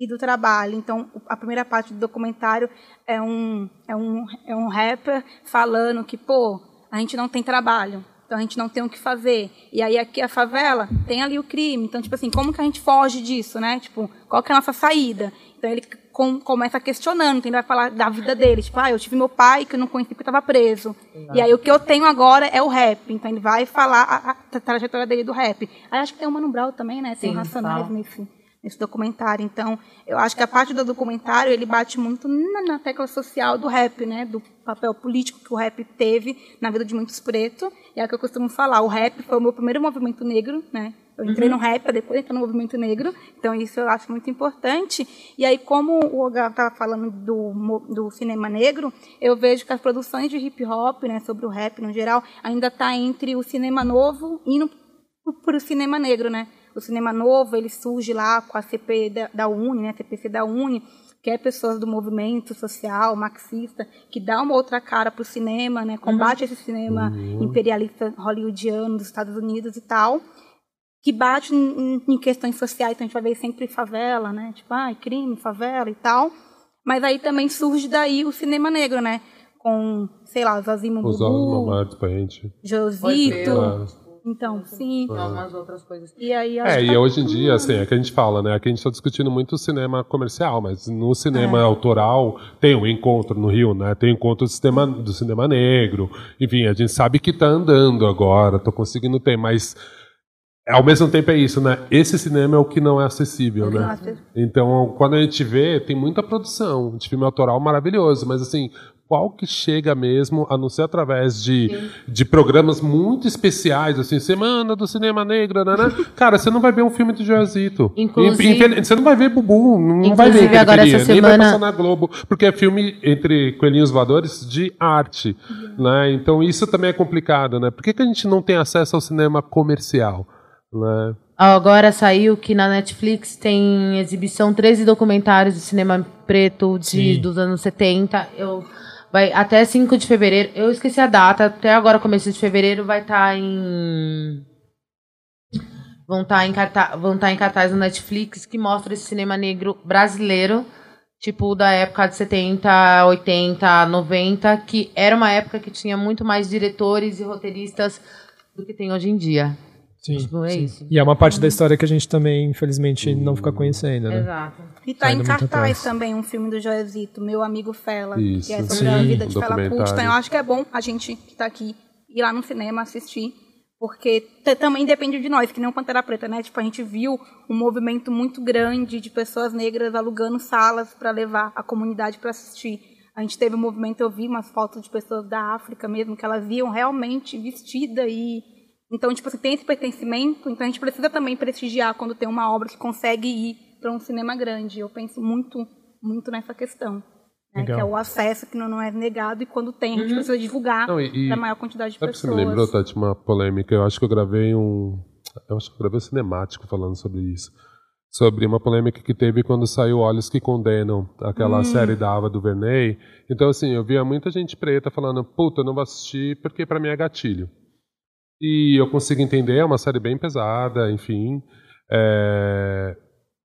[0.00, 0.74] e do trabalho.
[0.78, 2.70] Então, a primeira parte do documentário
[3.06, 6.58] é um, é um, é um rapper falando que, pô,
[6.90, 8.02] a gente não tem trabalho.
[8.24, 9.50] Então a gente não tem o que fazer.
[9.72, 11.84] E aí aqui a favela tem ali o crime.
[11.84, 13.80] Então, tipo assim, como que a gente foge disso, né?
[13.80, 15.32] Tipo, qual que é a nossa saída?
[15.58, 15.82] Então ele
[16.12, 18.62] com- começa questionando, então ele vai falar da vida dele.
[18.62, 20.94] Tipo, ah, eu tive meu pai que eu não conheci porque estava preso.
[21.34, 23.00] E aí o que eu tenho agora é o rap.
[23.12, 25.68] Então ele vai falar a, a tra- trajetória dele do rap.
[25.90, 27.16] Aí acho que tem o Mano Brown também, né?
[27.20, 28.28] Tem Sim, o Racionais nesse,
[28.62, 29.44] nesse documentário.
[29.44, 33.56] Então, eu acho que a parte do documentário ele bate muito na, na tecla social
[33.56, 34.24] do rap, né?
[34.24, 37.72] Do papel político que o rap teve na vida de muitos pretos.
[37.96, 38.80] E é o que eu costumo falar.
[38.82, 40.94] O rap foi o meu primeiro movimento negro, né?
[41.16, 43.14] Eu entrei no rap, pra depois entrar no movimento negro.
[43.38, 45.06] Então, isso eu acho muito importante.
[45.36, 48.90] E aí, como o Oga estava falando do, do cinema negro,
[49.20, 52.68] eu vejo que as produções de hip hop, né, sobre o rap no geral, ainda
[52.68, 54.70] está entre o cinema novo e no
[55.44, 56.48] para o cinema negro, né?
[56.74, 59.94] O cinema novo, ele surge lá com a CP da, da Uni, né?
[59.96, 60.82] CPC da Uni,
[61.22, 65.84] que é pessoas do movimento social, marxista, que dá uma outra cara para o cinema,
[65.84, 65.98] né?
[65.98, 70.20] Combate esse cinema imperialista hollywoodiano dos Estados Unidos e tal,
[71.02, 74.52] que bate em, em questões sociais, então a gente vai ver sempre favela, né?
[74.54, 76.30] Tipo, ah, crime, favela e tal.
[76.84, 79.20] Mas aí também surge daí o cinema negro, né?
[79.58, 81.12] Com, sei lá, Zazimo Bubu,
[82.08, 82.50] gente.
[82.64, 84.09] Josito.
[84.24, 85.06] Então, sim.
[85.10, 86.14] Algumas outras coisas.
[86.18, 88.54] E aí, É, e hoje em dia, assim, é que a gente fala, né?
[88.54, 91.62] Aqui a gente está discutindo muito o cinema comercial, mas no cinema É.
[91.62, 93.94] autoral tem um encontro no Rio, né?
[93.94, 96.10] Tem um encontro do cinema, do cinema negro.
[96.40, 99.74] Enfim, a gente sabe que tá andando agora, tô conseguindo ter, mas
[100.68, 101.78] ao mesmo tempo é isso, né?
[101.90, 103.98] Esse cinema é o que não é acessível, né?
[104.36, 108.70] Então, quando a gente vê, tem muita produção de filme autoral maravilhoso, mas assim,
[109.10, 111.68] qual que chega mesmo, a não ser através de,
[112.06, 115.76] de programas muito especiais, assim, Semana do Cinema Negro, né?
[115.76, 115.92] né?
[116.14, 117.92] Cara, você não vai ver um filme do Joelzito.
[117.96, 121.44] Inclusive- Você não vai ver Bubu, não vai ver Inclusive, agora essa nem vai semana-
[121.44, 125.36] passar na Globo, porque é filme entre coelhinhos voadores de arte,
[125.76, 126.12] né?
[126.12, 127.68] Então isso também é complicado, né?
[127.72, 130.24] Por que, que a gente não tem acesso ao cinema comercial,
[130.72, 131.16] né?
[131.36, 137.20] Agora saiu que na Netflix tem exibição 13 documentários de cinema preto de, Sim.
[137.20, 138.28] dos anos 70.
[138.36, 138.62] Eu,
[139.12, 140.50] vai até 5 de fevereiro.
[140.54, 144.44] Eu esqueci a data, até agora, começo de fevereiro, vai estar em.
[146.06, 149.78] Vão estar em, carta, vão tá em cartaz no Netflix que mostra esse cinema negro
[149.84, 150.66] brasileiro,
[151.20, 156.50] tipo da época de 70, 80, 90, que era uma época que tinha muito mais
[156.50, 158.00] diretores e roteiristas
[158.56, 159.56] do que tem hoje em dia.
[160.00, 160.64] Sim, Tipo, é sim.
[160.64, 160.86] isso.
[160.90, 164.20] E é uma parte da história que a gente também, infelizmente, não fica conhecendo, né?
[164.20, 164.62] Exato.
[164.86, 168.54] E tá Tá em cartaz também um filme do Joelzito, Meu Amigo Fela, Isso, que
[168.54, 169.78] é sobre sim, a vida um de Fela documentário.
[169.78, 169.92] Kuti.
[169.92, 171.76] Então eu acho que é bom a gente que tá aqui
[172.08, 173.34] ir lá no cinema assistir,
[173.78, 174.26] porque
[174.58, 176.42] também depende de nós, que nem o Pantera Preta, né?
[176.42, 181.52] Tipo, a gente viu um movimento muito grande de pessoas negras alugando salas para levar
[181.54, 182.80] a comunidade para assistir.
[183.14, 186.24] A gente teve um movimento, eu vi umas fotos de pessoas da África mesmo, que
[186.24, 188.42] elas iam realmente vestida e
[188.92, 192.52] então, tipo, assim, tem esse pertencimento, então a gente precisa também prestigiar quando tem uma
[192.54, 194.80] obra que consegue ir para um cinema grande.
[194.80, 195.58] Eu penso muito,
[196.02, 197.02] muito nessa questão.
[197.54, 200.14] né, que é o acesso que não, não é negado e quando tem a gente
[200.14, 202.40] precisa divulgar para maior quantidade de Sabe que você pessoas.
[202.40, 203.74] me lembrou, Tati, uma polêmica?
[203.74, 204.98] Eu acho que eu gravei um.
[205.48, 207.50] Eu acho que eu gravei um cinemático falando sobre isso.
[208.08, 212.98] Sobre uma polêmica que teve quando saiu Olhos que Condenam, aquela série da Ava DuVernay.
[213.30, 216.80] Então, assim, eu via muita gente preta falando, puta, eu não vou assistir porque pra
[216.80, 217.48] mim é gatilho.
[218.40, 221.42] E eu consigo entender, é uma série bem pesada, enfim.
[221.90, 222.96] É,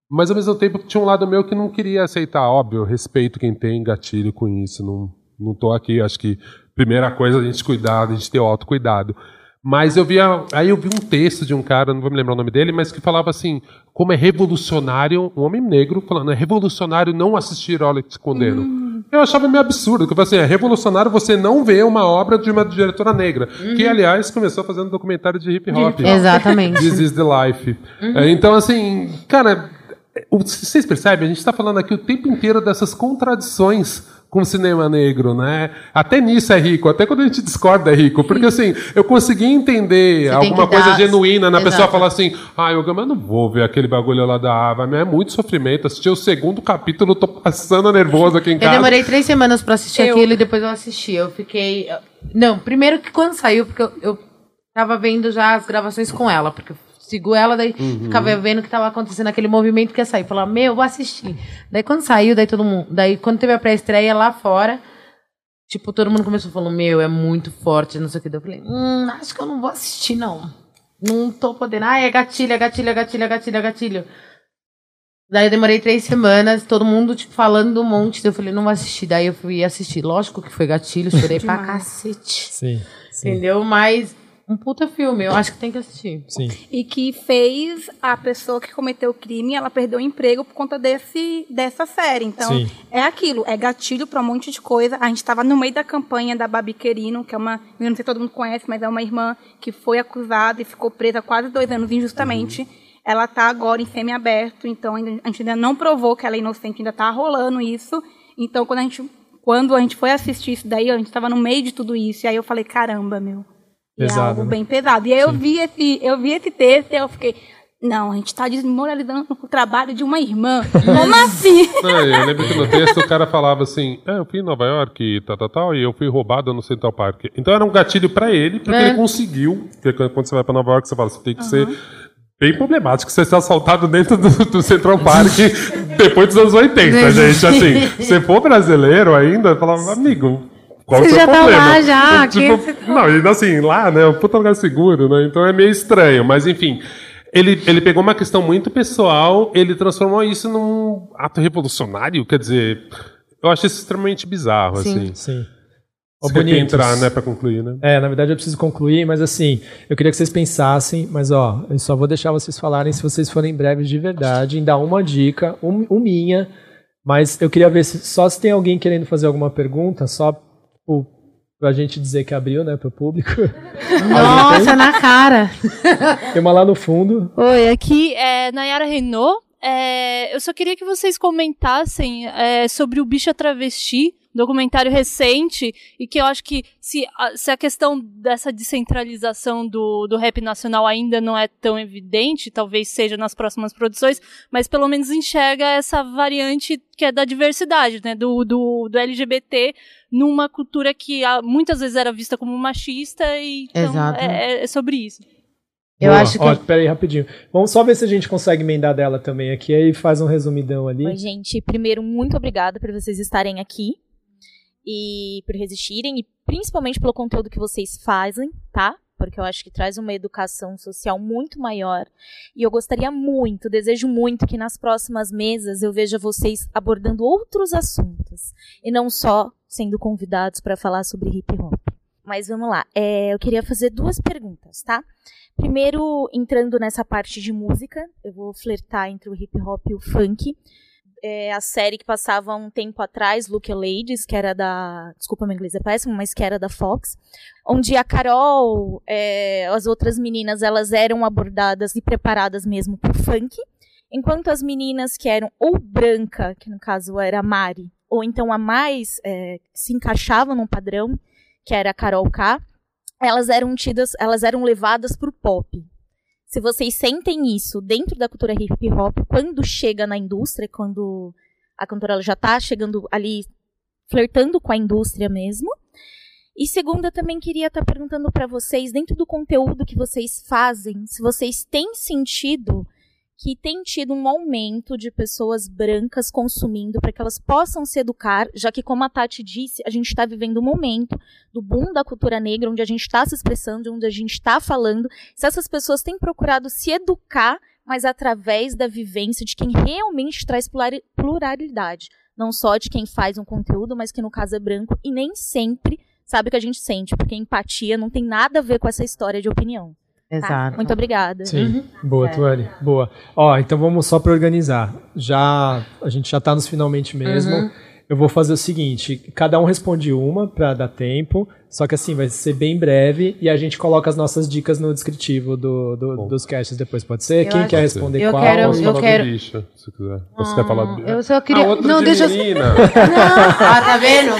[0.09, 3.53] Mas ao mesmo tempo tinha um lado meu que não queria aceitar, óbvio, respeito quem
[3.53, 6.37] tem gatilho com isso, não, não tô aqui, acho que
[6.75, 9.15] primeira coisa a gente cuidar, a gente ter o autocuidado.
[9.63, 12.33] Mas eu via, aí eu vi um texto de um cara, não vou me lembrar
[12.33, 16.35] o nome dele, mas que falava assim, como é revolucionário, um homem negro falando, é
[16.35, 18.84] revolucionário não assistir Olha te condeno.
[19.11, 22.65] Eu achava meio absurdo, que assim, é revolucionário você não ver uma obra de uma
[22.65, 25.99] diretora negra, que aliás começou fazendo documentário de hip hop.
[26.01, 26.79] Exatamente.
[26.79, 27.77] This is the life.
[28.01, 29.69] É, então, assim, cara,
[30.29, 31.25] o- vocês percebem?
[31.25, 34.03] A gente está falando aqui o tempo inteiro dessas contradições
[34.35, 35.69] com cinema negro, né?
[35.93, 38.21] Até nisso é rico, até quando a gente discorda é rico.
[38.21, 41.91] Porque, assim, eu consegui entender Você alguma coisa dar- genuína na pessoa Exato.
[41.93, 44.99] falar assim: ah, eu, mas eu não vou ver aquele bagulho lá da Ava, mas
[44.99, 45.87] é muito sofrimento.
[45.87, 48.71] Assisti o segundo capítulo, tô passando nervoso aqui em Eu casa.
[48.73, 51.13] demorei três semanas pra assistir Eu- aquilo e depois eu assisti.
[51.13, 51.87] Eu fiquei.
[52.33, 54.19] Não, primeiro que quando saiu, porque eu, eu
[54.75, 56.77] tava vendo já as gravações com ela, porque eu
[57.07, 60.23] sigo ela, daí ficava vendo que tava acontecendo aquele movimento que ia sair.
[60.23, 61.35] Falava, meu, vou assistir.
[61.71, 62.87] Daí quando saiu, daí todo mundo.
[62.89, 64.79] Daí quando teve a pré-estreia lá fora,
[65.69, 68.29] tipo, todo mundo começou falando, meu, é muito forte, não sei o que.
[68.29, 70.51] Daí eu falei, hum, acho que eu não vou assistir, não.
[71.01, 71.85] Não tô podendo.
[71.85, 74.05] Ah, é gatilho, é gatilho, é gatilho, é gatilho, é gatilho.
[75.29, 78.21] Daí eu demorei três semanas, todo mundo, tipo, falando um monte.
[78.21, 79.07] Daí eu falei, não vou assistir.
[79.07, 80.03] Daí eu fui assistir.
[80.03, 82.49] Lógico que foi gatilho, chorei pra cacete.
[82.51, 82.81] Sim,
[83.11, 83.63] sim, Entendeu?
[83.63, 84.15] Mas
[84.47, 86.23] um puta filme, eu acho que tem que assistir.
[86.27, 86.47] sim.
[86.71, 90.77] E que fez a pessoa que cometeu o crime, ela perdeu o emprego por conta
[90.77, 92.25] desse, dessa série.
[92.25, 92.69] Então, Sim.
[92.91, 94.97] é aquilo, é gatilho para um monte de coisa.
[95.01, 97.95] A gente estava no meio da campanha da Babi Querino, que é uma, eu não
[97.95, 101.23] sei se todo mundo conhece, mas é uma irmã que foi acusada e ficou presa
[101.23, 102.67] quase dois anos injustamente.
[103.03, 106.81] Ela está agora em semi-aberto, então a gente ainda não provou que ela é inocente,
[106.81, 108.01] ainda está rolando isso.
[108.37, 109.09] Então, quando a gente,
[109.41, 112.25] quando a gente foi assistir isso daí, a gente estava no meio de tudo isso,
[112.25, 113.43] e aí eu falei, caramba, meu.
[113.97, 114.49] É Pesado, algo né?
[114.49, 115.07] bem pesado.
[115.07, 117.35] E aí eu vi esse, eu vi esse texto e eu fiquei,
[117.81, 120.61] não, a gente está desmoralizando o trabalho de uma irmã.
[120.71, 121.69] Como assim?
[121.83, 124.65] Não, eu lembro que no texto o cara falava assim: é, eu fui em Nova
[124.65, 127.25] York e tal, tal, tal, e eu fui roubado no Central Park.
[127.37, 128.87] Então era um gatilho pra ele, porque É.
[128.89, 129.69] ele conseguiu.
[129.81, 131.67] Porque quando você vai pra Nova York, você fala, você tem que ser
[132.39, 135.31] bem problemático você ser assaltado dentro do, do Central Park
[135.97, 137.45] depois dos anos 80, gente.
[137.45, 140.41] Assim, se for brasileiro ainda, eu falava, amigo.
[140.85, 141.65] Qual Você o seu já tá problema?
[141.65, 145.09] lá já, Tipo, que você não, e assim, lá, né, é um puta lugar seguro,
[145.09, 145.25] né?
[145.27, 146.79] Então é meio estranho, mas enfim.
[147.33, 152.83] Ele, ele pegou uma questão muito pessoal, ele transformou isso num ato revolucionário, quer dizer,
[153.43, 154.89] eu acho isso extremamente bizarro, Sim.
[154.91, 155.11] assim.
[155.15, 155.45] Sim.
[156.21, 156.61] Você quer bonitos.
[156.61, 157.77] entrar, né, pra concluir, né?
[157.81, 159.59] É, na verdade eu preciso concluir, mas assim,
[159.89, 163.29] eu queria que vocês pensassem, mas ó, eu só vou deixar vocês falarem se vocês
[163.29, 166.47] forem breves de verdade, em dar uma dica, um, um minha,
[167.05, 170.31] mas eu queria ver se, só se tem alguém querendo fazer alguma pergunta, só
[170.85, 171.07] tipo,
[171.59, 173.31] pra gente dizer que abriu, né, pro público.
[174.07, 175.49] Nossa, na cara.
[176.31, 177.31] Tem uma lá no fundo.
[177.35, 179.43] Oi, aqui é Nayara Renault.
[179.61, 186.05] É, eu só queria que vocês comentassem é, sobre o Bicha Travesti, documentário recente, e
[186.05, 190.85] que eu acho que se a, se a questão dessa descentralização do, do rap nacional
[190.85, 194.21] ainda não é tão evidente, talvez seja nas próximas produções,
[194.51, 199.73] mas pelo menos enxerga essa variante que é da diversidade, né, do, do, do LGBT
[200.15, 204.19] numa cultura que ah, muitas vezes era vista como machista, e então Exato.
[204.19, 205.21] é, é sobre isso.
[205.99, 206.21] Eu Boa.
[206.21, 206.43] acho que.
[206.43, 207.25] Ó, pera aí, rapidinho.
[207.51, 210.87] Vamos só ver se a gente consegue emendar dela também aqui, aí faz um resumidão
[210.87, 211.05] ali.
[211.05, 211.61] Oi, gente.
[211.61, 213.95] Primeiro, muito obrigada por vocês estarem aqui
[214.85, 218.95] e por resistirem e principalmente pelo conteúdo que vocês fazem, tá?
[219.17, 222.05] Porque eu acho que traz uma educação social muito maior.
[222.55, 227.73] E eu gostaria muito, desejo muito que nas próximas mesas eu veja vocês abordando outros
[227.73, 228.53] assuntos
[228.83, 231.79] e não só sendo convidados para falar sobre hip hop.
[232.23, 232.85] Mas vamos lá.
[232.95, 235.03] É, eu queria fazer duas perguntas, tá?
[235.55, 239.99] Primeiro, entrando nessa parte de música, eu vou flertar entre o hip hop e o
[239.99, 240.57] funk.
[241.23, 245.13] É a série que passava um tempo atrás, Look Ladies, que era da.
[245.17, 247.17] Desculpa, meu inglês é péssimo, mas que era da Fox.
[247.65, 253.55] Onde a Carol, é, as outras meninas, elas eram abordadas e preparadas mesmo pro funk.
[254.11, 258.51] Enquanto as meninas que eram ou branca, que no caso era a Mari, ou então
[258.51, 261.19] a mais é, se encaixava num padrão,
[261.65, 262.61] que era a Carol K,
[263.21, 265.83] elas eram tidas, elas eram levadas pro pop.
[266.45, 271.33] Se vocês sentem isso dentro da cultura hip hop, quando chega na indústria, quando
[271.77, 273.45] a cantora já tá chegando ali
[274.07, 275.69] flertando com a indústria mesmo.
[276.55, 281.05] E segundo, eu também queria estar perguntando para vocês, dentro do conteúdo que vocês fazem,
[281.05, 282.87] se vocês têm sentido
[283.37, 288.47] que tem tido um aumento de pessoas brancas consumindo para que elas possam se educar,
[288.53, 291.19] já que, como a Tati disse, a gente está vivendo um momento
[291.53, 294.59] do boom da cultura negra, onde a gente está se expressando, onde a gente está
[294.59, 295.09] falando.
[295.35, 300.69] Se essas pessoas têm procurado se educar, mas através da vivência de quem realmente traz
[301.15, 305.11] pluralidade, não só de quem faz um conteúdo, mas que no caso é branco e
[305.11, 308.79] nem sempre sabe o que a gente sente, porque empatia não tem nada a ver
[308.79, 309.95] com essa história de opinião.
[310.29, 310.37] Tá?
[310.37, 310.75] Exato.
[310.77, 311.45] Muito obrigada.
[311.45, 311.83] Sim, Uhum.
[312.03, 312.31] boa, É.
[312.31, 313.09] Tuane, boa.
[313.35, 314.93] Ó, então vamos só para organizar.
[315.15, 317.53] Já a gente já tá nos finalmente mesmo.
[317.53, 317.69] Uhum.
[318.07, 322.13] Eu vou fazer o seguinte, cada um responde uma para dar tempo, só que assim
[322.13, 326.27] vai ser bem breve e a gente coloca as nossas dicas no descritivo do, do-
[326.27, 327.47] dos casts depois, pode ser?
[327.47, 328.43] Eu Quem acho- quer responder eu qual?
[328.43, 330.19] quero- eu falar quero- do bicho, se quiser.
[330.37, 331.01] Você quer falar do...
[331.01, 331.65] Eu só queria.
[331.65, 332.29] Ah, outro não, de deixa eu.
[332.29, 332.75] menina.
[333.59, 334.33] Ah, tá vendo?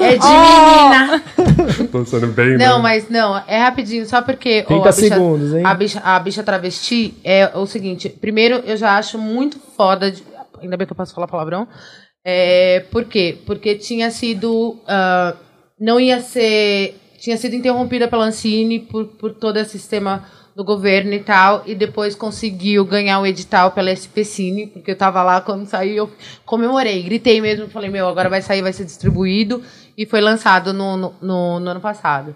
[0.00, 1.88] É de menina.
[1.90, 2.56] Tô sendo bem...
[2.56, 2.82] Não, né?
[2.82, 4.62] mas não, é rapidinho, só porque.
[4.64, 5.62] ó, 30 a bicha, segundos, hein?
[5.66, 10.10] A bicha, a bicha travesti é o seguinte: primeiro, eu já acho muito foda.
[10.12, 10.22] de-
[10.62, 11.66] ainda bem que eu posso falar palavrão.
[12.28, 13.38] É, por quê?
[13.46, 14.78] Porque tinha sido.
[14.88, 15.36] ah,
[15.78, 16.96] não ia ser.
[17.20, 21.74] Tinha sido interrompida pela Ancine por, por todo esse sistema do governo e tal, e
[21.74, 26.10] depois conseguiu ganhar o edital pela SPCine, porque eu tava lá quando saiu, eu
[26.46, 29.62] comemorei, gritei mesmo, falei, meu, agora vai sair, vai ser distribuído,
[29.98, 32.34] e foi lançado no, no, no- no ano passado.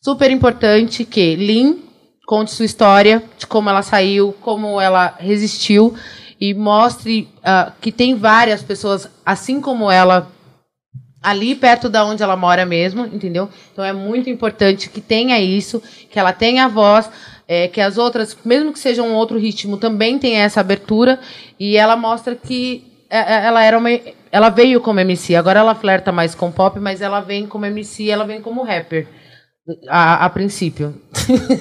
[0.00, 1.82] Super importante que Lin
[2.24, 5.92] conte sua história, de como ela saiu, como ela resistiu,
[6.40, 10.30] e mostre ah, que tem várias pessoas, assim como ela,
[11.22, 13.48] ali perto da onde ela mora mesmo, entendeu?
[13.72, 17.10] Então é muito importante que tenha isso, que ela tenha voz,
[17.48, 21.18] é, que as outras, mesmo que seja um outro ritmo, também tenha essa abertura
[21.58, 23.88] e ela mostra que é, é, ela era uma,
[24.32, 28.10] ela veio como MC, agora ela flerta mais com pop, mas ela vem como MC,
[28.10, 29.06] ela vem como rapper.
[29.88, 30.94] A, a princípio.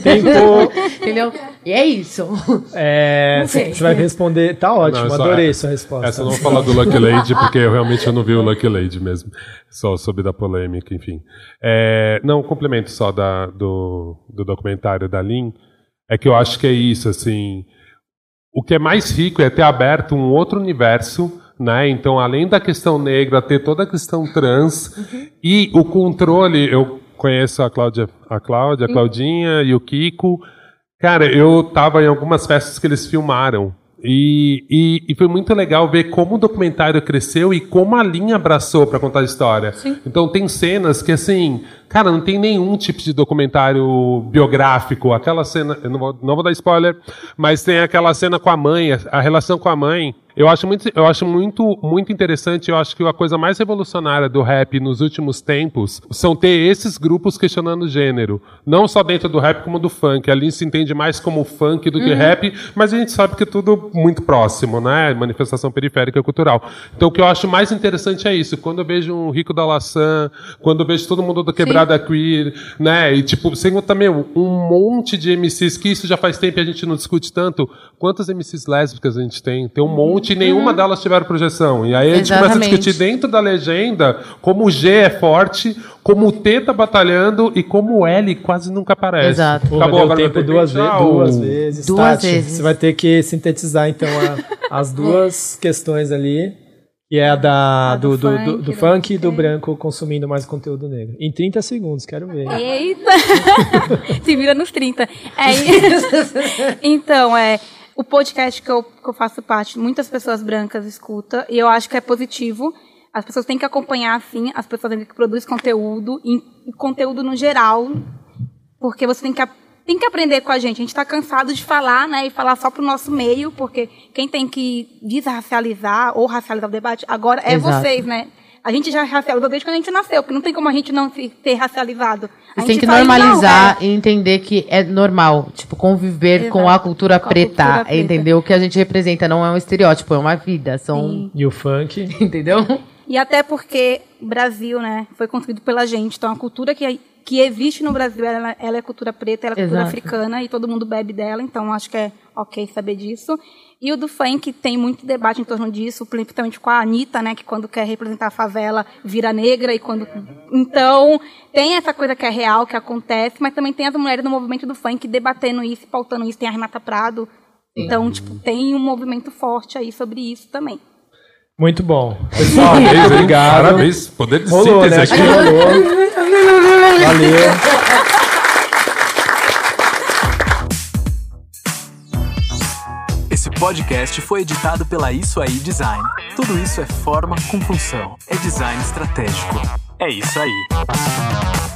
[0.04, 0.72] Tempo.
[1.02, 1.34] Entendeu?
[1.66, 2.28] E é isso.
[2.74, 6.08] É, você vai responder, tá ótimo, Não, é só- adorei sua resposta.
[6.08, 8.44] Essa eu não vou falar do Lucky Lady, porque eu realmente eu não vi o
[8.44, 9.32] Lucky Lady mesmo.
[9.72, 11.20] Só soube da polêmica, enfim.
[11.64, 15.52] É, não, um complemento só da, do, do documentário da Lin,
[16.08, 17.66] é que eu acho que é isso, assim.
[18.54, 21.90] O que é mais rico é ter aberto um outro universo, né?
[21.90, 24.94] Então, além da questão negra, ter toda a questão trans
[25.44, 26.72] e o controle.
[26.72, 30.40] Eu conheço a Cláudia, a Cláudia, a Claudinha e o Kiko.
[31.00, 33.74] Cara, eu tava em algumas festas que eles filmaram.
[34.04, 38.36] E, e, e foi muito legal ver como o documentário cresceu e como a linha
[38.36, 39.74] abraçou para contar a história.
[40.06, 41.64] Então tem cenas que assim,
[41.96, 45.14] cara, não tem nenhum tipo de documentário biográfico.
[45.14, 46.98] Aquela cena, eu não vou, não vou dar spoiler,
[47.38, 50.14] mas tem aquela cena com a mãe, a, relação com a mãe.
[50.36, 52.70] Eu acho muito, eu acho muito, muito interessante.
[52.70, 56.98] Eu acho que a coisa mais revolucionária do rap nos últimos tempos são ter esses
[56.98, 60.30] grupos questionando o gênero, não só dentro do rap como do funk.
[60.30, 62.18] Ali se entende mais como funk do que Uhum.
[62.18, 65.14] rap, mas a gente sabe que é tudo muito próximo, né?
[65.14, 66.62] Manifestação periférica cultural.
[66.98, 68.58] Então o que eu acho mais interessante é isso.
[68.58, 70.30] Quando eu vejo um Rico da Laçã,
[70.62, 71.54] quando eu vejo todo mundo do
[71.86, 73.14] Quebrada Queer, né?
[73.14, 76.62] E tipo, sem contar, meu, um monte de MCs que isso já faz tempo e
[76.62, 77.70] a gente não discute tanto.
[77.98, 79.68] Quantas MCs lésbicas a gente tem?
[79.68, 81.86] Tem um monte e nenhuma delas tiveram projeção.
[81.86, 82.52] E aí a gente começa a Uhum.
[82.56, 82.78] Exatamente.
[82.80, 87.64] discutir dentro da legenda como o G é forte, como o T tá batalhando e
[87.64, 89.30] como o L quase nunca aparece.
[89.30, 89.68] Exato.
[89.68, 91.86] Pô, Acabou agora tempo duas, ve duas vezes.
[91.86, 92.52] Duas Tati, vezes.
[92.54, 94.08] Você vai ter que sintetizar, então,
[94.70, 96.54] a- as duas questões ali,
[97.10, 99.32] que é a da, A do, do do, do, funk, do do funk e do
[99.32, 101.16] branco consumindo mais conteúdo negro.
[101.20, 102.48] Em 30 segundos, quero ver.
[102.50, 103.12] Eita!
[104.24, 105.04] Se vira nos 30.
[105.04, 105.10] É,
[106.82, 107.60] então, é,
[107.96, 111.90] o podcast que eu, que eu faço parte, muitas pessoas brancas escutam, e eu acho
[111.90, 112.74] que é positivo.
[113.14, 116.38] As pessoas têm que acompanhar, sim, as pessoas que produzem conteúdo, e,
[116.70, 117.88] e conteúdo no geral,
[118.80, 119.42] porque você tem que,
[119.86, 120.78] tem que aprender com a gente.
[120.78, 123.88] A gente está cansado de falar, né, e falar só para o nosso meio, porque
[124.14, 127.82] quem tem que desracializar ou racializar o debate agora é Exato.
[127.82, 128.28] vocês, né?
[128.64, 130.92] A gente já racializou desde quando a gente nasceu, porque não tem como a gente
[130.92, 132.28] não se ter racializado.
[132.58, 133.86] A Você tem gente que fala, normalizar não, é.
[133.86, 138.40] e entender que é normal, tipo, conviver com a Exato, cultura com a preta, entendeu?
[138.40, 141.32] O que a gente representa não é um estereótipo, é uma vida, são, Sim.
[141.36, 142.10] E o funk?
[142.20, 142.66] entendeu?
[143.08, 146.18] E até porque o Brasil, né, foi construído pela gente.
[146.18, 149.56] Então, a cultura que, que existe no Brasil, ela, ela é cultura preta, ela é
[149.56, 149.88] cultura Exato.
[149.88, 151.42] africana e todo mundo bebe dela.
[151.42, 153.38] Então, acho que é ok saber disso.
[153.82, 157.34] E o do funk tem muito debate em torno disso, principalmente com a Anitta, né,
[157.34, 160.08] que quando quer representar a favela vira negra e quando...
[160.52, 161.20] Então,
[161.52, 164.68] tem essa coisa que é real, que acontece, mas também tem as mulheres no movimento
[164.68, 166.38] do funk debatendo isso, pautando isso.
[166.38, 167.28] Tem a Renata Prado.
[167.76, 170.80] Então, tipo, tem um movimento forte aí sobre isso também.
[171.58, 172.18] Muito bom.
[172.36, 173.64] Pessoal, Parabéns, obrigado.
[173.64, 174.08] Parabéns.
[174.08, 175.04] Poder de Rolou, síntese né?
[175.04, 175.22] Aqui.
[175.22, 175.96] rolou.
[177.00, 177.36] Valeu.
[183.32, 186.04] Esse podcast foi editado pela Isso Aí Design.
[186.36, 188.18] Tudo isso é forma com função.
[188.28, 189.62] É design estratégico.
[190.00, 191.75] É isso aí.